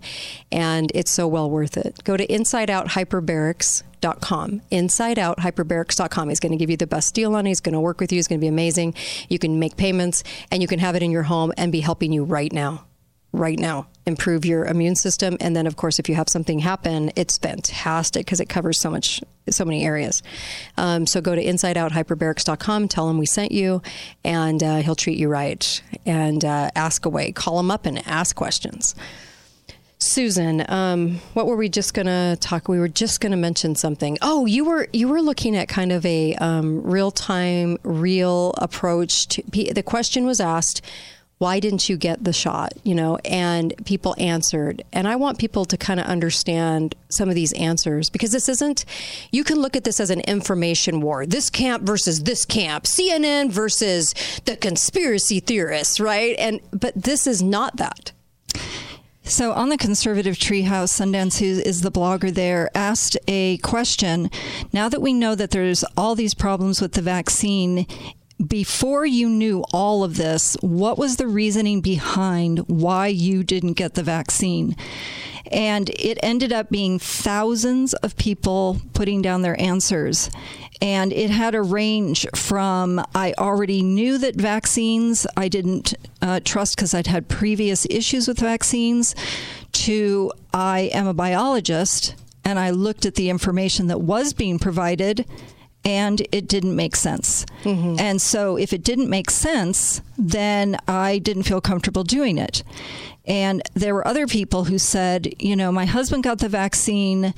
and 0.52 0.92
it's 0.94 1.10
so 1.10 1.26
well 1.26 1.50
worth 1.50 1.78
it. 1.78 2.04
Go 2.04 2.18
to 2.18 2.26
InsideOutHyperbarics.com. 2.26 4.60
InsideOutHyperbarics.com. 4.70 6.28
He's 6.28 6.40
going 6.40 6.52
to 6.52 6.58
give 6.58 6.68
you 6.68 6.76
the 6.76 6.86
best 6.86 7.14
deal 7.14 7.34
on 7.34 7.46
it. 7.46 7.48
He's 7.48 7.62
going 7.62 7.72
to 7.72 7.80
work 7.80 7.98
with 7.98 8.12
you. 8.12 8.18
It's 8.18 8.28
going 8.28 8.40
to 8.40 8.44
be 8.44 8.48
amazing. 8.48 8.92
You 9.30 9.38
can 9.38 9.58
make 9.58 9.78
payments, 9.78 10.22
and 10.50 10.60
you 10.60 10.68
can 10.68 10.80
have 10.80 10.94
it 10.94 11.02
in 11.02 11.10
your 11.10 11.22
home 11.22 11.50
and 11.56 11.72
be 11.72 11.80
helping 11.80 12.12
you 12.12 12.24
right 12.24 12.52
now 12.52 12.84
right 13.34 13.58
now. 13.58 13.86
Improve 14.06 14.44
your 14.44 14.64
immune 14.66 14.96
system, 14.96 15.36
and 15.40 15.56
then, 15.56 15.66
of 15.66 15.76
course, 15.76 15.98
if 15.98 16.08
you 16.08 16.14
have 16.14 16.28
something 16.28 16.58
happen, 16.58 17.10
it's 17.16 17.38
fantastic 17.38 18.26
because 18.26 18.40
it 18.40 18.48
covers 18.48 18.78
so 18.78 18.90
much, 18.90 19.20
so 19.48 19.64
many 19.64 19.84
areas. 19.84 20.22
Um, 20.76 21.06
so 21.06 21.20
go 21.20 21.34
to 21.34 21.42
InsideOutHyperbarics.com, 21.42 22.88
tell 22.88 23.08
him 23.08 23.18
we 23.18 23.26
sent 23.26 23.52
you, 23.52 23.82
and 24.22 24.62
uh, 24.62 24.76
he'll 24.76 24.94
treat 24.94 25.18
you 25.18 25.28
right. 25.28 25.82
And 26.06 26.44
uh, 26.44 26.70
ask 26.76 27.06
away. 27.06 27.32
Call 27.32 27.58
him 27.58 27.70
up 27.70 27.86
and 27.86 28.06
ask 28.06 28.36
questions. 28.36 28.94
Susan, 29.98 30.64
um, 30.68 31.18
what 31.32 31.46
were 31.46 31.56
we 31.56 31.68
just 31.68 31.94
gonna 31.94 32.36
talk? 32.36 32.68
We 32.68 32.78
were 32.78 32.88
just 32.88 33.22
gonna 33.22 33.38
mention 33.38 33.74
something. 33.74 34.18
Oh, 34.20 34.44
you 34.44 34.66
were 34.66 34.86
you 34.92 35.08
were 35.08 35.22
looking 35.22 35.56
at 35.56 35.68
kind 35.68 35.92
of 35.92 36.04
a 36.04 36.34
um, 36.36 36.82
real 36.82 37.10
time, 37.10 37.78
real 37.84 38.54
approach. 38.58 39.28
To, 39.28 39.42
the 39.72 39.82
question 39.82 40.26
was 40.26 40.40
asked 40.40 40.82
why 41.44 41.60
didn't 41.60 41.90
you 41.90 41.98
get 41.98 42.24
the 42.24 42.32
shot 42.32 42.72
you 42.84 42.94
know? 42.94 43.18
And 43.22 43.74
people 43.84 44.14
answered. 44.18 44.82
And 44.94 45.06
i 45.06 45.14
want 45.16 45.38
people 45.38 45.66
to 45.66 45.76
kind 45.76 46.00
of 46.00 46.06
understand 46.06 46.94
some 47.10 47.28
of 47.28 47.34
these 47.34 47.52
answers 47.52 48.08
because 48.08 48.32
this 48.32 48.48
isn't 48.48 48.86
you 49.30 49.44
can 49.44 49.58
look 49.60 49.76
at 49.76 49.84
this 49.84 50.00
as 50.00 50.08
an 50.08 50.20
information 50.20 51.02
war. 51.02 51.26
This 51.26 51.50
camp 51.50 51.82
versus 51.82 52.22
this 52.22 52.46
camp. 52.46 52.84
Cnn 52.84 53.50
versus 53.50 54.14
the 54.46 54.56
conspiracy 54.56 55.38
theorists 55.40 56.00
right? 56.00 56.34
And 56.38 56.60
but 56.72 56.94
this 56.94 57.26
is 57.26 57.42
not 57.42 57.76
that. 57.76 58.12
So, 59.26 59.52
on 59.52 59.70
the 59.70 59.78
Conservative 59.78 60.36
Treehouse, 60.36 60.92
Sundance, 60.92 61.38
who 61.38 61.60
is 61.62 61.80
the 61.80 61.90
blogger 61.90 62.32
there, 62.32 62.70
asked 62.74 63.16
a 63.26 63.56
question. 63.58 64.30
Now 64.70 64.90
that 64.90 65.00
we 65.00 65.14
know 65.14 65.34
that 65.34 65.50
there's 65.50 65.82
all 65.96 66.14
these 66.14 66.34
problems 66.34 66.82
with 66.82 66.92
the 66.92 67.00
vaccine, 67.00 67.86
before 68.44 69.06
you 69.06 69.28
knew 69.28 69.64
all 69.72 70.02
of 70.02 70.16
this, 70.16 70.56
what 70.60 70.98
was 70.98 71.16
the 71.16 71.28
reasoning 71.28 71.80
behind 71.80 72.60
why 72.66 73.06
you 73.06 73.44
didn't 73.44 73.74
get 73.74 73.94
the 73.94 74.02
vaccine? 74.02 74.76
And 75.52 75.90
it 75.90 76.18
ended 76.22 76.52
up 76.52 76.70
being 76.70 76.98
thousands 76.98 77.94
of 77.94 78.16
people 78.16 78.80
putting 78.92 79.22
down 79.22 79.42
their 79.42 79.60
answers. 79.60 80.30
And 80.82 81.12
it 81.12 81.30
had 81.30 81.54
a 81.54 81.62
range 81.62 82.26
from 82.34 83.04
I 83.14 83.34
already 83.38 83.82
knew 83.82 84.18
that 84.18 84.34
vaccines 84.34 85.26
I 85.36 85.48
didn't 85.48 85.94
uh, 86.20 86.40
trust 86.44 86.76
because 86.76 86.92
I'd 86.92 87.06
had 87.06 87.28
previous 87.28 87.86
issues 87.88 88.26
with 88.26 88.40
vaccines, 88.40 89.14
to 89.72 90.32
I 90.52 90.90
am 90.92 91.06
a 91.06 91.14
biologist 91.14 92.16
and 92.44 92.58
I 92.58 92.70
looked 92.70 93.06
at 93.06 93.14
the 93.14 93.30
information 93.30 93.86
that 93.86 94.00
was 94.00 94.32
being 94.32 94.58
provided 94.58 95.24
and 95.84 96.26
it 96.32 96.48
didn't 96.48 96.74
make 96.74 96.96
sense. 96.96 97.44
Mm-hmm. 97.62 97.96
And 97.98 98.20
so 98.20 98.56
if 98.56 98.72
it 98.72 98.82
didn't 98.82 99.10
make 99.10 99.30
sense, 99.30 100.00
then 100.16 100.76
I 100.88 101.18
didn't 101.18 101.42
feel 101.42 101.60
comfortable 101.60 102.04
doing 102.04 102.38
it. 102.38 102.62
And 103.26 103.62
there 103.74 103.94
were 103.94 104.06
other 104.06 104.26
people 104.26 104.64
who 104.64 104.78
said, 104.78 105.32
you 105.38 105.56
know, 105.56 105.70
my 105.72 105.84
husband 105.84 106.24
got 106.24 106.38
the 106.38 106.48
vaccine. 106.48 107.34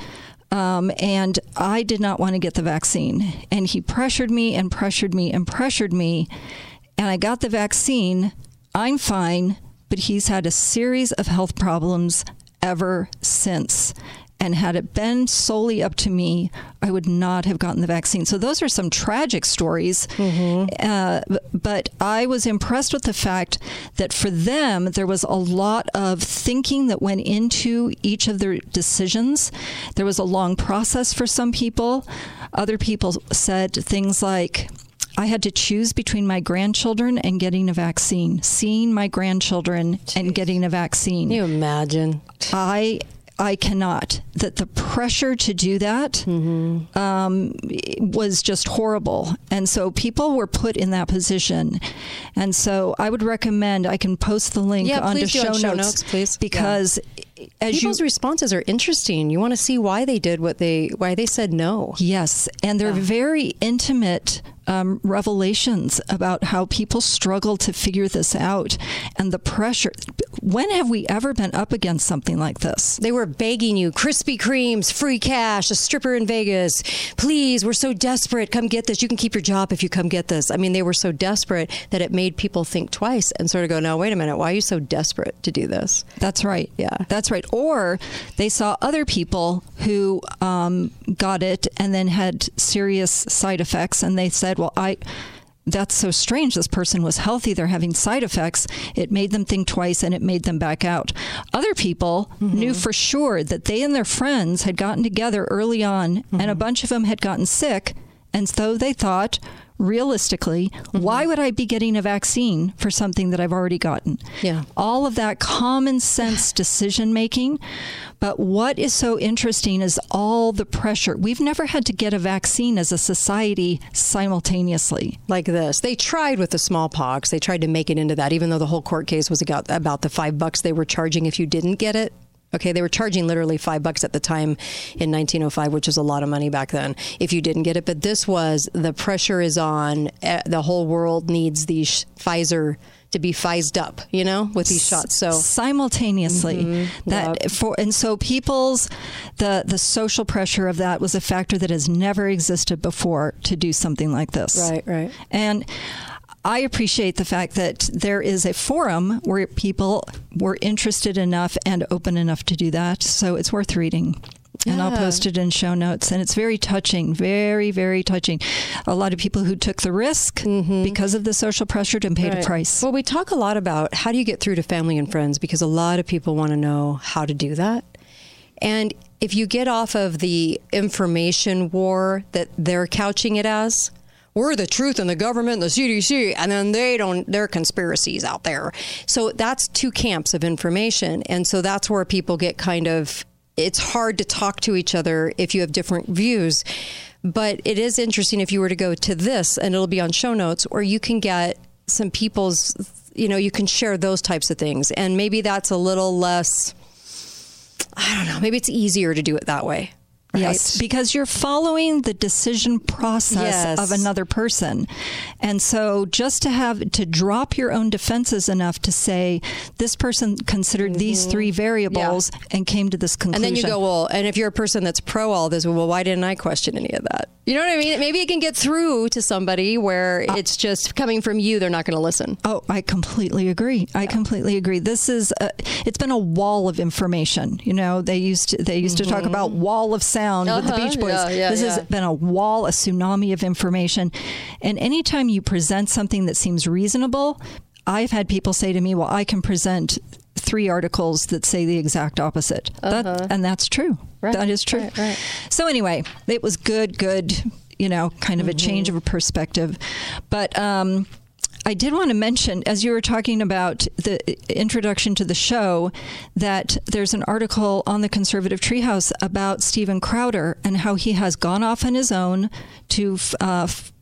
Um, 0.53 0.93
and 1.01 1.39
I 1.57 1.83
did 1.83 2.01
not 2.01 2.21
want 2.21 2.35
to 2.35 2.39
get 2.39 2.55
the 2.55 2.63
vaccine. 2.63 3.47
And 3.51 3.67
he 3.67 3.81
pressured 3.81 4.31
me 4.31 4.55
and 4.55 4.71
pressured 4.71 5.13
me 5.15 5.33
and 5.33 5.47
pressured 5.47 5.93
me. 5.93 6.29
And 6.97 7.09
I 7.09 7.17
got 7.17 7.41
the 7.41 7.49
vaccine. 7.49 8.33
I'm 8.75 8.97
fine, 8.97 9.57
but 9.89 10.01
he's 10.01 10.29
had 10.29 10.47
a 10.47 10.51
series 10.51 11.13
of 11.13 11.27
health 11.27 11.57
problems 11.57 12.25
ever 12.63 13.09
since. 13.21 13.93
And 14.39 14.55
had 14.55 14.77
it 14.77 14.93
been 14.93 15.27
solely 15.27 15.83
up 15.83 15.95
to 15.97 16.11
me, 16.11 16.51
I 16.83 16.91
would 16.91 17.07
not 17.07 17.47
have 17.47 17.59
gotten 17.59 17.81
the 17.81 17.87
vaccine. 17.87 18.27
So 18.27 18.37
those 18.37 18.61
are 18.63 18.69
some 18.69 18.91
tragic 18.91 19.45
stories. 19.45 20.07
Mm-hmm. 20.09 20.67
Uh, 20.79 21.39
but 21.55 21.89
I 22.01 22.27
was 22.27 22.47
impressed 22.47 22.93
with 22.93 23.05
the 23.05 23.15
fact 23.15 23.59
that 23.97 24.13
for 24.13 24.31
them, 24.31 24.87
there 24.93 25.07
was 25.07 25.23
a 25.23 25.33
lot 25.33 25.89
of 25.95 26.23
thinking 26.23 26.89
that 26.89 27.01
went 27.01 27.23
into 27.23 27.93
each 28.03 28.29
of 28.29 28.39
their 28.39 28.59
decisions. 28.59 29.51
There 29.95 30.07
was 30.07 30.19
a 30.19 30.25
long 30.25 30.55
process 30.55 31.15
for 31.15 31.27
some 31.27 31.51
people. 31.51 32.07
Other 32.53 32.77
people 32.79 33.13
said 33.33 33.73
things 33.73 34.23
like, 34.23 34.69
I 35.19 35.27
had 35.27 35.43
to 35.45 35.51
choose 35.51 35.95
between 35.95 36.27
my 36.27 36.41
grandchildren 36.41 37.17
and 37.17 37.41
getting 37.41 37.71
a 37.71 37.73
vaccine, 37.73 38.43
seeing 38.43 38.93
my 38.93 39.09
grandchildren 39.09 39.99
and 40.15 40.35
getting 40.35 40.63
a 40.63 40.69
vaccine. 40.69 41.31
Can 41.31 41.37
you 41.37 41.45
imagine? 41.45 42.21
I 42.53 43.01
I 43.39 43.55
cannot. 43.57 44.21
That 44.35 44.57
the 44.57 44.67
pressure 44.67 45.37
to 45.37 45.53
do 45.55 45.79
that 45.79 46.25
Mm-hmm. 46.27 46.97
um, 46.99 47.53
was 47.99 48.43
just 48.43 48.69
horrible, 48.69 49.35
and 49.51 49.69
so 49.69 49.91
people 49.91 50.37
were 50.37 50.47
put 50.47 50.77
in 50.77 50.91
that 50.91 51.09
position. 51.09 51.79
And 52.35 52.55
so 52.55 52.95
I 52.99 53.11
would 53.11 53.23
recommend. 53.23 53.87
I 53.87 53.97
can 53.97 54.17
post 54.17 54.55
the 54.55 54.61
link 54.61 54.89
Yeah, 54.89 55.01
onto 55.01 55.27
show, 55.27 55.47
on 55.49 55.53
the 55.53 55.59
show 55.59 55.75
notes, 55.75 55.77
notes, 55.79 56.03
please. 56.05 56.37
because 56.39 56.99
as 57.61 57.79
People's 57.79 58.01
you 58.01 58.05
responses 58.05 58.53
are 58.55 58.65
interesting. 58.67 59.29
You 59.31 59.39
want 59.41 59.53
to 59.53 59.57
see 59.59 59.77
why 59.79 60.05
they 60.07 60.19
did 60.19 60.41
what 60.41 60.57
they 60.59 60.89
why 60.97 61.15
they 61.15 61.27
said 61.27 61.53
no. 61.53 61.95
Yes, 61.99 62.49
and 62.63 62.81
they're 62.81 62.93
very 62.93 63.53
intimate 63.61 64.41
um, 64.67 65.01
revelations 65.03 66.01
about 66.09 66.45
how 66.45 66.67
people 66.67 67.01
struggle 67.01 67.57
to 67.59 67.73
figure 67.73 68.09
this 68.09 68.35
out 68.35 68.77
and 69.17 69.33
the 69.33 69.39
pressure. 69.39 69.93
When 70.41 70.71
have 70.71 70.91
we 70.91 71.07
ever 71.09 71.33
been 71.35 71.55
up 71.55 71.73
against 71.73 72.07
something 72.07 72.39
like 72.39 72.61
this? 72.61 72.99
They 72.99 73.13
were 73.13 73.27
begging 73.27 73.77
you, 73.77 73.91
Krispy 73.93 74.39
Kremes, 74.39 74.93
free 74.93 75.19
cash, 75.19 75.71
a 75.71 75.75
stripper 75.75 76.15
in 76.15 76.27
Vegas. 76.27 76.83
Please, 77.17 77.65
we're 77.65 77.73
so 77.73 77.93
desperate. 77.93 78.51
Come 78.51 78.67
get 78.67 78.87
this. 78.87 79.03
You 79.03 79.09
can 79.09 79.17
keep 79.17 79.35
your 79.35 79.43
job 79.43 79.73
if 79.73 79.83
you 79.83 79.89
come 79.89 80.09
get 80.09 80.29
this. 80.29 80.51
I 80.51 80.57
mean, 80.57 80.73
they 80.73 80.83
were 80.83 80.93
so 80.93 81.13
desperate 81.13 81.71
that 81.91 82.03
it 82.03 82.13
made 82.13 82.37
people 82.37 82.65
think 82.65 82.91
twice 82.91 83.33
and 83.33 83.51
sort 83.51 83.65
of 83.65 83.71
go, 83.71 83.81
no, 83.81 83.97
wait 83.97 84.13
a 84.13 84.17
minute. 84.17 84.37
Why 84.37 84.53
are 84.53 84.55
you 84.55 84.61
so 84.61 84.79
desperate 84.79 85.43
to 85.43 85.51
do 85.51 85.67
this? 85.67 86.05
That's 86.19 86.45
right. 86.45 86.71
Yeah. 86.77 86.97
That's 87.09 87.31
right. 87.31 87.45
Or 87.53 87.99
they 88.37 88.49
saw 88.49 88.77
other 88.81 89.05
people 89.05 89.65
who 89.79 90.21
um, 90.41 90.91
got 91.17 91.43
it 91.43 91.67
and 91.77 91.95
then 91.95 92.09
had 92.09 92.49
serious 92.59 93.11
side 93.11 93.61
effects, 93.61 94.03
and 94.03 94.19
they 94.19 94.29
said, 94.29 94.56
well, 94.57 94.73
I. 94.77 94.99
That's 95.69 95.97
so 95.97 96.13
strange. 96.13 96.55
This 96.55 96.69
person 96.69 97.03
was 97.03 97.17
healthy. 97.17 97.53
They're 97.53 97.67
having 97.67 97.93
side 97.93 98.23
effects. 98.23 98.69
It 98.95 99.11
made 99.11 99.33
them 99.33 99.45
think 99.45 99.67
twice 99.67 100.05
and 100.05 100.15
it 100.15 100.23
made 100.23 100.45
them 100.45 100.61
back 100.61 100.85
out. 100.85 101.11
Other 101.53 101.75
people 101.75 102.31
mm-hmm. 102.41 102.57
knew 102.57 102.73
for 102.73 102.93
sure 102.93 103.43
that 103.43 103.65
they 103.65 103.83
and 103.83 103.93
their 103.93 104.05
friends 104.05 104.63
had 104.63 104.77
gotten 104.77 105.03
together 105.03 105.45
early 105.47 105.83
on 105.83 106.23
and 106.31 106.43
a 106.43 106.45
mm-hmm. 106.45 106.59
bunch 106.59 106.85
of 106.85 106.91
them 106.91 107.03
had 107.03 107.21
gotten 107.21 107.47
sick. 107.47 107.95
And 108.33 108.49
so 108.49 108.77
they 108.77 108.93
thought, 108.93 109.41
realistically, 109.79 110.69
mm-hmm. 110.69 111.01
why 111.01 111.27
would 111.27 111.39
I 111.39 111.51
be 111.51 111.67
getting 111.67 111.97
a 111.97 112.03
vaccine 112.03 112.73
for 112.77 112.91
something 112.91 113.31
that 113.31 113.41
I've 113.41 113.53
already 113.53 113.79
gotten? 113.79 114.19
Yeah. 114.43 114.65
All 114.77 115.07
of 115.07 115.15
that 115.17 115.39
common 115.39 116.01
sense 116.01 116.53
decision 116.53 117.13
making. 117.13 117.59
But 118.19 118.41
what 118.41 118.79
is 118.79 118.95
so 118.95 119.19
interesting 119.19 119.83
is 119.83 120.01
all 120.11 120.53
the 120.53 120.65
pressure. 120.67 121.17
We've 121.17 121.41
never 121.41 121.67
had 121.67 121.85
to 121.87 121.93
get 121.93 122.15
a 122.15 122.19
vaccine 122.19 122.79
as 122.79 122.91
a 122.91 122.99
society 122.99 123.81
simultaneously. 123.93 125.19
Like 125.29 125.45
this. 125.47 125.81
They 125.81 125.95
tried 125.95 126.39
with 126.39 126.51
the 126.51 126.59
smallpox. 126.59 127.31
They 127.31 127.39
tried 127.39 127.61
to 127.61 127.69
make 127.69 127.91
it 127.91 127.99
into 127.99 128.15
that, 128.17 128.33
even 128.33 128.51
though 128.51 128.59
the 128.59 128.67
whole 128.67 128.83
court 128.83 129.07
case 129.07 129.29
was 129.31 129.43
about, 129.43 129.67
the 130.03 130.09
five 130.09 130.39
bucks 130.39 130.63
they 130.63 130.73
were 130.73 130.85
charging 130.85 131.27
if 131.27 131.39
you 131.39 131.47
didn't 131.47 131.75
get 131.77 131.95
it. 131.97 132.13
Okay, 132.55 132.73
they 132.73 132.81
were 132.81 132.89
charging 132.89 133.27
literally 133.27 133.59
five 133.59 133.83
bucks 133.83 134.05
at 134.05 134.13
the 134.13 134.21
time 134.21 134.51
in 134.95 135.11
1905, 135.11 135.73
which 135.73 135.87
was 135.89 135.97
a 135.97 136.03
lot 136.03 136.23
of 136.23 136.29
money 136.29 136.49
back 136.49 136.71
then 136.71 136.95
if 137.21 137.33
you 137.33 137.43
didn't 137.43 137.65
get 137.65 137.77
it. 137.77 137.85
But 137.85 138.03
this 138.03 138.27
was 138.27 138.69
the 138.73 138.93
pressure 138.93 139.41
is 139.41 139.59
on. 139.59 140.11
eh, 140.23 140.43
The 140.47 140.63
whole 140.63 140.87
world 140.87 141.29
needs 141.29 141.67
these 141.67 142.07
Pfizer 142.19 142.77
to 143.13 143.19
be 143.19 143.33
phased 143.33 143.79
up, 143.79 144.01
you 144.11 144.25
know, 144.25 144.51
with 144.55 144.69
these 144.69 144.87
shots. 144.87 145.17
So 145.17 145.31
simultaneously 145.31 146.65
mm-hmm. 146.65 147.11
that 147.11 147.51
for 147.51 147.75
and 147.79 147.95
so 147.95 148.17
people's 148.17 148.89
the 149.39 149.65
the 149.67 149.79
social 149.79 150.25
pressure 150.25 150.69
of 150.69 150.77
that 150.79 151.01
was 151.01 151.15
a 151.15 151.21
factor 151.21 151.59
that 151.59 151.71
has 151.71 151.89
never 151.89 152.29
existed 152.29 152.83
before 152.83 153.35
to 153.45 153.57
do 153.57 153.73
something 153.73 154.13
like 154.13 154.33
this 154.33 154.57
Right, 154.71 154.83
right. 154.87 155.11
and 155.31 155.65
I 156.47 156.61
appreciate 156.61 157.17
the 157.17 157.25
fact 157.25 157.57
that 157.57 157.91
there 157.93 158.23
is 158.23 158.47
a 158.47 158.55
forum 158.55 159.21
where 159.25 159.49
people 159.49 160.09
were 160.37 160.57
interested 160.61 161.19
enough 161.19 161.59
and 161.67 161.85
open 161.91 162.17
enough 162.17 162.45
to 162.45 162.55
do 162.55 162.71
that. 162.71 163.03
So 163.03 163.35
it's 163.35 163.53
worth 163.53 163.75
reading. 163.75 164.23
And 164.67 164.83
I'll 164.83 164.97
post 164.97 165.27
it 165.27 165.39
in 165.39 165.51
show 165.51 165.75
notes. 165.75 166.11
And 166.11 166.21
it's 166.21 166.35
very 166.35 166.59
touching, 166.59 167.15
very, 167.15 167.71
very 167.71 168.03
touching. 168.03 168.41
A 168.87 168.95
lot 168.95 169.13
of 169.13 169.19
people 169.19 169.45
who 169.45 169.57
took 169.57 169.83
the 169.83 169.93
risk 169.93 170.41
mm-hmm. 170.41 170.83
because 170.83 171.15
of 171.15 171.25
the 171.25 171.33
social 171.33 171.67
pressure 171.67 171.99
and 172.03 172.17
paid 172.17 172.35
Right. 172.35 172.43
a 172.43 172.47
price. 172.47 172.83
Well, 172.83 172.93
we 172.93 173.03
talk 173.03 173.31
a 173.31 173.37
lot 173.37 173.57
about 173.57 173.95
how 173.95 174.13
do 174.13 174.19
you 174.19 174.25
get 174.25 174.41
through 174.41 174.57
to 174.57 174.63
family 174.63 174.99
and 174.99 175.11
friends 175.11 175.39
because 175.39 175.63
a 175.63 175.67
lot 175.67 175.99
of 175.99 176.07
people 176.07 176.35
want 176.35 176.51
to 176.51 176.57
know 176.57 176.95
how 176.95 177.25
to 177.25 177.33
do 177.33 177.55
that. 177.55 177.85
And 178.61 178.93
if 179.21 179.35
you 179.35 179.47
get 179.47 179.69
off 179.69 179.95
of 179.95 180.19
the 180.19 180.61
information 180.73 181.71
war 181.71 182.25
that 182.33 182.49
they're 182.59 182.87
couching 182.87 183.37
it 183.37 183.47
as, 183.47 183.91
we're 184.35 184.55
the 184.55 184.67
truth 184.67 184.99
and 184.99 185.09
the 185.09 185.17
government, 185.17 185.55
and 185.55 185.63
the 185.63 185.67
CDC, 185.67 186.35
and 186.37 186.53
then 186.53 186.73
they 186.73 186.99
don't, 186.99 187.31
they're 187.31 187.49
conspiracies 187.49 188.23
out 188.23 188.45
there. 188.45 188.71
So 189.07 189.31
that's 189.31 189.67
two 189.69 189.91
camps 189.91 190.35
of 190.35 190.45
information. 190.45 191.23
And 191.23 191.47
so 191.47 191.63
that's 191.63 191.89
where 191.89 192.05
people 192.05 192.37
get 192.37 192.59
kind 192.59 192.87
of, 192.87 193.25
it's 193.57 193.79
hard 193.79 194.19
to 194.19 194.25
talk 194.25 194.61
to 194.61 194.77
each 194.77 194.95
other 194.95 195.33
if 195.39 195.55
you 195.55 195.61
have 195.63 195.73
different 195.73 196.09
views. 196.09 196.65
But 197.25 197.61
it 197.65 197.79
is 197.79 197.99
interesting 197.99 198.41
if 198.41 198.53
you 198.53 198.61
were 198.61 198.69
to 198.69 198.77
go 198.77 198.95
to 198.95 199.15
this, 199.15 199.59
and 199.59 199.75
it'll 199.75 199.87
be 199.87 200.01
on 200.01 200.13
show 200.13 200.35
notes, 200.35 200.67
or 200.71 200.83
you 200.83 201.01
can 201.01 201.19
get 201.19 201.59
some 201.87 202.11
people's, 202.11 202.75
you 203.15 203.29
know, 203.29 203.37
you 203.37 203.51
can 203.51 203.67
share 203.67 203.97
those 203.97 204.23
types 204.23 204.51
of 204.51 204.59
things. 204.59 204.91
And 204.93 205.17
maybe 205.17 205.41
that's 205.41 205.71
a 205.71 205.77
little 205.77 206.17
less, 206.19 206.75
I 207.97 208.17
don't 208.17 208.33
know, 208.33 208.41
maybe 208.41 208.57
it's 208.57 208.69
easier 208.69 209.15
to 209.15 209.23
do 209.23 209.37
it 209.37 209.47
that 209.47 209.65
way. 209.65 209.93
Right? 210.37 210.53
Yes, 210.53 210.79
because 210.79 211.15
you're 211.15 211.27
following 211.27 212.03
the 212.03 212.15
decision 212.15 212.79
process 212.79 213.37
Yes. 213.43 213.79
of 213.79 213.93
another 213.93 214.25
person. 214.25 214.87
And 215.41 215.61
so 215.61 216.07
just 216.07 216.43
to 216.43 216.51
have 216.51 216.91
to 216.93 217.05
drop 217.07 217.59
your 217.59 217.73
own 217.73 217.91
defenses 217.91 218.49
enough 218.49 218.79
to 218.81 218.93
say 218.93 219.41
this 219.79 219.97
person 219.97 220.37
considered 220.39 220.95
these 220.97 221.27
three 221.27 221.51
variables 221.51 222.31
and 222.51 222.67
came 222.67 222.89
to 222.91 222.97
this 222.97 223.17
Mm-hmm. 223.17 223.35
And 223.35 223.45
then 223.45 223.57
you 223.57 223.63
go, 223.63 223.81
well, 223.81 224.07
and 224.07 224.27
if 224.27 224.37
you're 224.37 224.49
a 224.49 224.53
person 224.53 224.85
that's 224.85 225.01
pro 225.01 225.33
all 225.33 225.49
this, 225.49 225.67
well, 225.67 225.89
why 225.89 226.03
didn't 226.03 226.25
I 226.25 226.35
question 226.35 226.77
any 226.77 226.93
of 226.93 227.05
that? 227.11 227.29
You 227.47 227.55
know 227.55 227.61
what 227.61 227.71
I 227.71 227.77
mean? 227.77 228.01
Maybe 228.01 228.19
it 228.19 228.27
can 228.27 228.41
get 228.41 228.57
through 228.57 229.09
to 229.11 229.23
somebody 229.23 229.79
where 229.79 230.23
it's 230.37 230.57
just 230.57 230.97
coming 230.97 231.23
from 231.23 231.39
you, 231.39 231.61
they're 231.61 231.71
not 231.71 231.85
going 231.85 231.95
to 231.95 232.01
listen. 232.01 232.37
Oh, 232.45 232.65
I 232.69 232.81
completely 232.81 233.49
agree. 233.49 233.87
I 233.95 234.07
completely 234.07 234.57
agree. 234.57 234.81
This 234.81 235.09
is 235.09 235.33
a, 235.41 235.51
it's 235.87 235.97
been 235.97 236.11
a 236.11 236.19
wall 236.19 236.69
of 236.69 236.81
information. 236.81 237.61
You 237.63 237.73
know, 237.75 238.03
they 238.03 238.17
used 238.17 238.49
to, 238.49 238.57
they 238.63 238.79
used 238.79 238.97
to 238.99 239.05
talk 239.05 239.23
about 239.25 239.53
wall 239.53 239.95
of 239.95 240.03
sound 240.03 240.51
with 240.51 240.67
the 240.67 240.75
Uh-huh. 240.75 240.89
Beach 240.89 240.99
Boys. 240.99 241.13
Yeah, 241.13 241.29
yeah, 241.31 241.51
this 241.51 241.63
yeah. 241.63 241.69
has 241.77 241.85
been 241.85 242.03
a 242.03 242.13
wall, 242.13 242.67
a 242.67 242.71
tsunami 242.71 243.33
of 243.33 243.45
information. 243.45 244.11
And 244.61 244.77
anytime 244.81 245.29
you 245.29 245.41
present 245.41 245.89
something 245.89 246.27
that 246.27 246.37
seems 246.37 246.67
reasonable, 246.67 247.41
I've 247.87 248.11
had 248.11 248.29
people 248.29 248.55
say 248.55 248.73
to 248.73 248.81
me, 248.81 248.97
"Well, 248.97 249.07
I 249.09 249.23
can 249.23 249.41
present 249.41 249.99
three 250.37 250.69
articles 250.69 251.27
that 251.27 251.45
say 251.45 251.65
the 251.65 251.79
exact 251.79 252.21
opposite." 252.21 252.71
That, 252.83 253.31
and 253.31 253.45
that's 253.45 253.69
true. 253.69 253.99
that 254.33 254.49
is 254.49 254.63
true. 254.65 254.81
Uh-huh. 254.81 254.91
right, 255.03 255.09
right. 255.09 255.19
So 255.51 255.67
anyway, 255.67 256.03
it 256.27 256.43
was 256.43 256.57
good, 256.57 256.99
good, 256.99 257.33
you 257.79 257.89
know, 257.89 258.11
kind 258.21 258.41
of 258.41 258.49
a 258.49 258.55
change 258.55 258.89
of 258.89 258.95
a 258.97 259.01
perspective. 259.01 259.79
But 260.31 260.59
um, 260.59 261.07
I 261.65 261.75
did 261.75 261.93
want 261.93 262.11
to 262.11 262.15
mention, 262.15 262.63
as 262.67 262.85
you 262.85 262.93
were 262.93 263.01
talking 263.01 263.43
about 263.43 263.87
the 263.97 264.19
introduction 264.57 265.15
to 265.17 265.25
the 265.25 265.35
show, 265.35 265.91
that 266.37 266.77
there's 266.87 267.13
an 267.13 267.25
article 267.25 267.83
on 267.87 268.03
the 268.03 268.09
Conservative 268.09 268.61
Treehouse 268.61 269.11
about 269.21 269.63
Steven 269.63 270.01
Crowder 270.01 270.59
and 270.63 270.79
how 270.79 270.95
he 270.95 271.13
has 271.13 271.35
gone 271.35 271.63
off 271.65 271.85
on 271.85 271.95
his 271.95 272.13
own 272.13 272.51
to. 272.91 273.19
Uh, 273.41 273.65
f- 273.65 273.93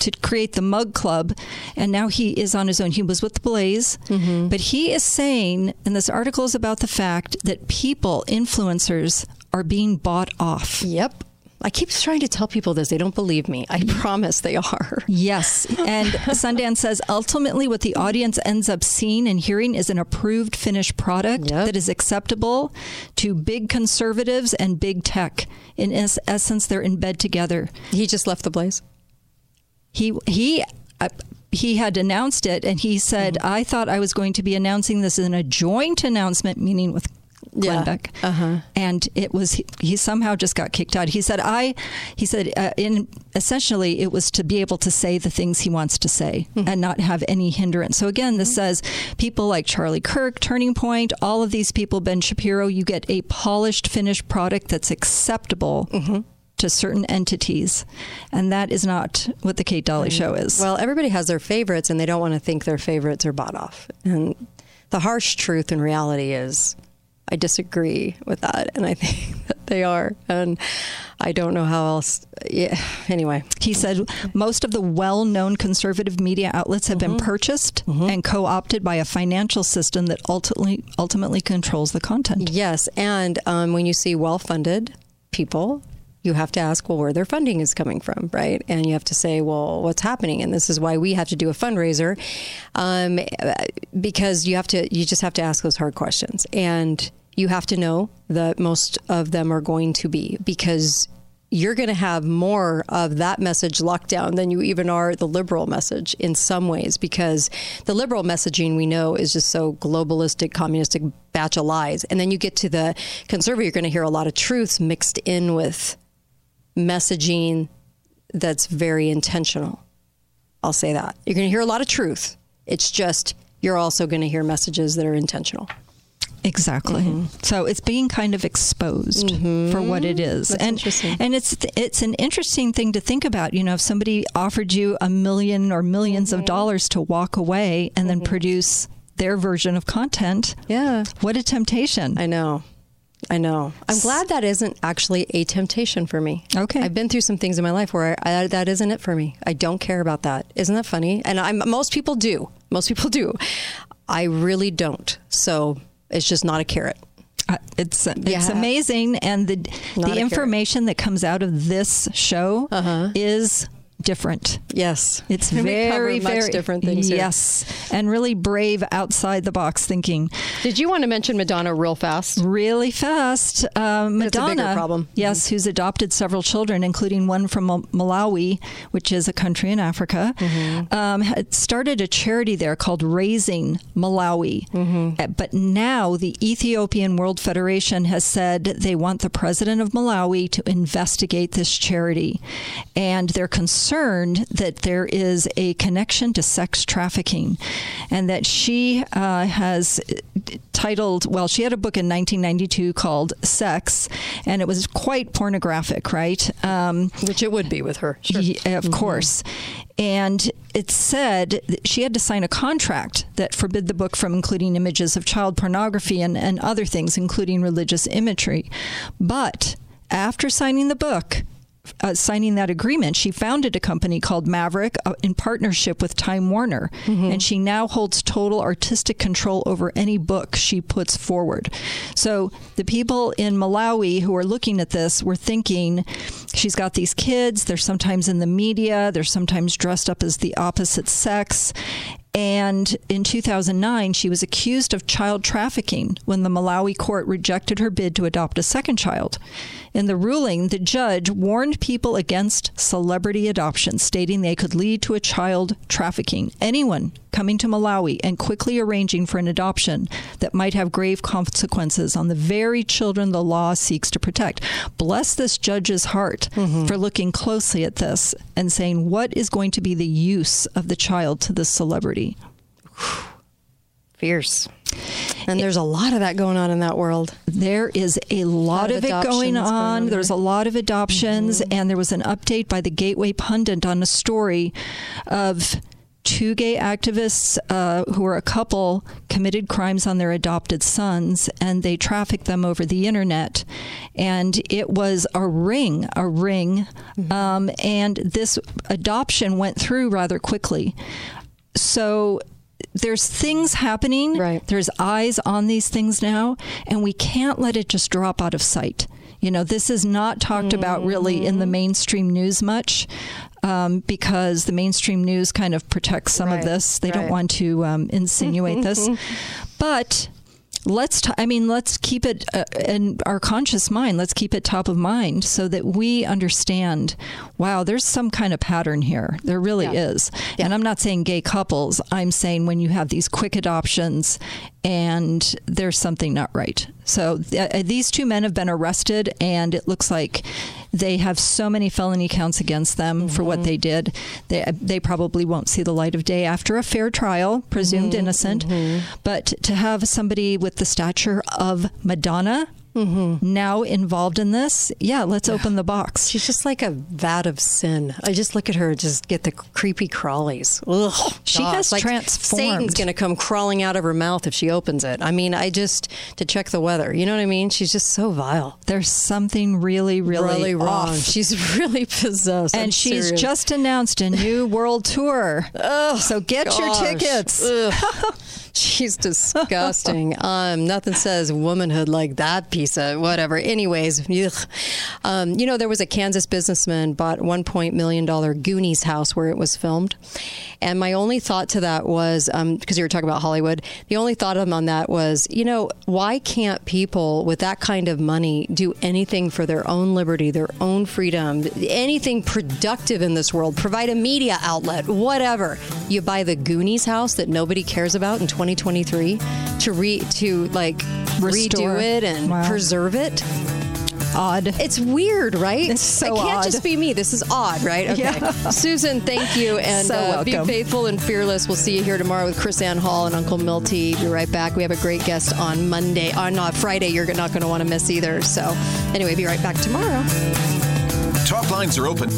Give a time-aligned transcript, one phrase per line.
[0.00, 1.36] to create the Mug Club,
[1.76, 2.90] and now he is on his own.
[2.90, 4.48] He was with the Blaze, mm-hmm.
[4.48, 9.62] but he is saying, and this article is about the fact that people, influencers, are
[9.62, 10.82] being bought off.
[10.82, 11.24] Yep.
[11.62, 12.90] I keep trying to tell people this.
[12.90, 13.64] They don't believe me.
[13.70, 14.98] I promise they are.
[15.06, 15.64] Yes.
[15.78, 20.54] And Sundance says ultimately what the audience ends up seeing and hearing is an approved
[20.54, 21.64] finished product Yep.
[21.66, 22.74] that is acceptable
[23.16, 25.46] to big conservatives and big tech.
[25.76, 27.70] In es- essence, they're in bed together.
[27.90, 28.82] He just left the blaze.
[29.94, 30.62] He, he,
[31.00, 31.08] uh,
[31.50, 33.46] he had announced it and he said, Mm-hmm.
[33.46, 37.06] I thought I was going to be announcing this in a joint announcement, meaning with
[37.56, 37.84] Glenn Yeah.
[37.84, 38.10] Beck.
[38.24, 38.56] Uh-huh.
[38.74, 41.10] And it was, he, he somehow just got kicked out.
[41.10, 41.76] He said, I,
[42.16, 45.70] he said, uh, in essentially, it was to be able to say the things he
[45.70, 46.64] wants to say Hmm.
[46.66, 47.96] and not have any hindrance.
[47.96, 48.82] So again, this says
[49.18, 53.22] people like Charlie Kirk, Turning Point, all of these people, Ben Shapiro, you get a
[53.22, 55.88] polished, finished product that's acceptable.
[55.92, 56.20] Mm-hmm.
[56.58, 57.84] To certain entities,
[58.32, 60.58] and that is not what the Kate Daly Show is.
[60.60, 63.54] Well, everybody has their favorites, and they don't want to think their favorites are bought
[63.56, 63.88] off.
[64.04, 64.34] And
[64.90, 66.76] the harsh truth and reality is,
[67.28, 70.14] I disagree with that, and I think that they are.
[70.28, 70.58] And
[71.20, 72.24] I don't know how else.
[72.48, 72.80] Yeah.
[73.08, 77.16] Anyway, he said most of the well-known conservative media outlets have Mm-hmm.
[77.16, 82.48] been purchased and co-opted by a financial system that ultimately ultimately controls the content.
[82.50, 84.94] Yes, and um, when you see well-funded
[85.32, 85.82] people,
[86.24, 88.62] you have to ask, well, where their funding is coming from, right?
[88.66, 90.42] And you have to say, well, what's happening?
[90.42, 92.18] And this is why we have to do a fundraiser,
[92.74, 93.20] um,
[94.00, 97.66] because you have to, you just have to ask those hard questions, and you have
[97.66, 101.08] to know that most of them are going to be because
[101.50, 105.28] you're going to have more of that message locked down than you even are the
[105.28, 107.50] liberal message in some ways because
[107.84, 111.02] the liberal messaging we know is just so globalistic, communistic
[111.32, 112.02] batch of lies.
[112.04, 112.94] And then you get to the
[113.28, 115.96] conservative, you're going to hear a lot of truths mixed in with
[116.76, 117.68] messaging
[118.32, 119.80] that's very intentional.
[120.62, 121.16] I'll say that.
[121.26, 122.36] You're going to hear a lot of truth.
[122.66, 125.68] It's just you're also going to hear messages that are intentional.
[126.42, 127.02] Exactly.
[127.02, 127.26] Mm-hmm.
[127.42, 131.16] So it's being kind of exposed for what it is, That's and interesting.
[131.18, 133.54] and it's it's an interesting thing to think about.
[133.54, 136.34] You know, if somebody offered you a million or 1000000s Mm-hmm.
[136.40, 141.42] of dollars to walk away and then produce their version of content, yeah, what a
[141.42, 142.18] temptation!
[142.18, 142.62] I know.
[143.30, 143.72] I know.
[143.88, 146.44] I'm glad that isn't actually a temptation for me.
[146.56, 146.80] Okay.
[146.80, 149.36] I've been through some things in my life where I, that isn't it for me.
[149.46, 150.46] I don't care about that.
[150.54, 151.22] Isn't that funny?
[151.24, 152.50] And I'm most people do.
[152.70, 153.32] Most people do.
[154.08, 155.18] I really don't.
[155.28, 155.78] So
[156.10, 156.98] it's just not a carrot.
[157.48, 158.50] Uh, it's it's Yeah.
[158.52, 159.66] amazing, and the Not
[159.96, 160.16] the carrot.
[160.18, 162.68] information that comes out of this show
[163.14, 163.68] is
[164.04, 164.58] different.
[164.72, 167.16] Yes, It's cover very much very different things here.
[167.16, 170.30] Yes, and really brave outside the box thinking.
[170.62, 172.38] Did you want to mention Madonna real fast?
[172.44, 173.64] Really fast.
[173.76, 175.08] Um, bigger Madonna, problem.
[175.14, 180.34] yes, who's adopted several children, including one from Malawi, which is a country in Africa,
[180.38, 180.94] Mm-hmm.
[180.94, 184.68] um, had started a charity there called Raising Malawi.
[184.70, 185.20] Mm-hmm.
[185.20, 190.50] Uh, But now the Ethiopian World Federation has said they want the president of Malawi
[190.50, 192.40] to investigate this charity.
[192.94, 197.58] And they're concerned that there is a connection to sex trafficking
[198.10, 200.00] and that she uh, has
[200.72, 204.08] titled, well, she had a book in 1992 called Sex,
[204.44, 206.50] and it was quite pornographic, right?
[206.64, 208.18] Um, Which it would be with her.
[208.22, 208.40] Sure.
[208.40, 209.42] Ye- of course.
[209.96, 214.34] And it said that she had to sign a contract that forbid the book from
[214.34, 218.70] including images of child pornography and, and other things, including religious imagery.
[219.20, 219.76] But
[220.10, 221.44] after signing the book,
[222.00, 226.50] uh, signing that agreement, she founded a company called Maverick uh, in partnership with Time
[226.50, 231.72] Warner, and she now holds total artistic control over any book she puts forward.
[232.16, 236.04] So the people in Malawi who are looking at this were thinking,
[236.54, 237.64] she's got these kids.
[237.64, 239.10] They're sometimes in the media.
[239.12, 241.72] They're sometimes dressed up as the opposite sex.
[242.34, 247.90] And in 2009, she was accused of child trafficking when the Malawi court rejected her
[247.90, 249.38] bid to adopt a second child.
[249.92, 255.14] In the ruling, the judge warned people against celebrity adoption, stating they could lead to
[255.14, 256.50] a child trafficking.
[256.60, 260.08] Anyone coming to Malawi and quickly arranging for an adoption
[260.38, 264.60] that might have grave consequences on the very children the law seeks to protect.
[264.96, 269.80] Bless this judge's heart for looking closely at this and saying, what is going to
[269.80, 272.36] be the use of the child to this celebrity?
[274.14, 274.68] Fierce.
[275.48, 277.34] And there's a lot of that going on in that world.
[277.46, 279.24] There is a lot, of of, it going
[279.54, 280.02] going on.
[280.02, 280.10] Mm-hmm.
[280.10, 284.02] There's a lot of adoptions, and there was an update by the Gateway Pundit on
[284.02, 284.72] a story
[285.26, 285.80] of
[286.24, 291.82] two gay activists uh, who were a couple committed crimes on their adopted sons, and
[291.82, 293.64] they trafficked them over the internet.
[294.14, 297.30] And it was a ring, a ring, Mm-hmm.
[297.32, 298.58] um, and this
[298.90, 300.96] adoption went through rather quickly.
[301.76, 302.40] So
[302.92, 304.36] there's things happening.
[304.38, 304.66] Right.
[304.66, 306.56] There's eyes on these things now,
[306.86, 309.06] and we can't let it just drop out of sight.
[309.40, 313.06] You know, this is not talked about really in the mainstream news much
[313.64, 316.98] um, because the mainstream news kind of protects some Right, of this.
[316.98, 317.14] They right.
[317.14, 319.08] don't want to um, insinuate this.
[319.78, 320.28] But
[320.86, 324.62] let's t- i mean let's keep it uh, in our conscious mind let's keep it
[324.62, 327.16] top of mind so that we understand
[327.56, 331.40] wow there's some kind of pattern here there really is and i'm not saying gay
[331.40, 334.38] couples i'm saying when you have these quick adoptions
[334.84, 336.86] and there's something not right.
[337.04, 340.42] So th- uh, these two men have been arrested and it looks like
[340.92, 343.66] they have so many felony counts against them for what mm-hmm.
[343.66, 344.14] they did.
[344.48, 348.12] They, uh, they probably won't see the light of day after a fair trial presumed
[348.12, 348.20] mm-hmm.
[348.20, 348.66] innocent.
[348.66, 349.04] Mm-hmm.
[349.24, 353.52] But to have somebody with the stature of Madonna Mm-hmm.
[353.52, 354.92] now involved in this.
[355.00, 356.28] Yeah, let's open the box.
[356.28, 358.14] She's just like a vat of sin.
[358.22, 360.82] I just look at her, just get the creepy crawlies.
[360.86, 362.60] Ugh, She God, has like transformed.
[362.60, 365.20] Satan's going to come crawling out of her mouth if she opens it.
[365.22, 367.12] I mean, I just to check the weather.
[367.12, 367.68] You know what I mean?
[367.70, 368.78] She's just so vile.
[368.86, 371.08] There's something really, really, Really wrong.
[371.10, 371.16] off.
[371.18, 372.76] She's really possessed.
[372.76, 373.40] I'm and she's serious.
[373.40, 375.66] just announced a new world tour.
[375.74, 377.00] oh, so get your gosh.
[377.00, 377.60] tickets.
[378.76, 380.34] She's disgusting.
[380.40, 383.56] um, nothing says womanhood like that piece of whatever.
[383.56, 384.28] Anyways.
[385.24, 387.40] Um, you know there was a Kansas businessman bought
[387.94, 390.16] million dollar Goonies house where it was filmed,
[390.80, 393.82] and my only thought to that was because you were talking about Hollywood.
[394.08, 398.18] The only thought on that was, you know, why can't people with that kind of
[398.20, 403.76] money do anything for their own liberty, their own freedom, anything productive in this world?
[403.76, 405.78] Provide a media outlet, whatever.
[406.08, 409.38] You buy the Goonies house that nobody cares about in 2023
[409.80, 411.02] to re to like
[411.40, 411.96] Restore.
[411.96, 412.66] redo it and Wow.
[412.66, 413.42] preserve it.
[414.36, 414.66] Odd.
[414.80, 415.88] It's weird, right?
[415.90, 416.64] It's so It can't odd.
[416.64, 417.12] just be me.
[417.12, 418.10] This is odd, right?
[418.10, 418.22] Okay.
[418.22, 418.50] Yeah.
[418.70, 419.78] Susan, thank you.
[419.78, 420.66] And So uh, be welcome.
[420.68, 421.68] faithful and fearless.
[421.68, 424.16] We'll see you here tomorrow with Chris Ann Hall and Uncle Milty.
[424.16, 424.74] Be right back.
[424.74, 426.32] We have a great guest on Monday.
[426.32, 428.42] On uh, Friday, you're not going to want to miss either.
[428.42, 428.62] So,
[429.14, 430.24] anyway, be right back tomorrow.
[431.46, 432.30] Talk lines are open.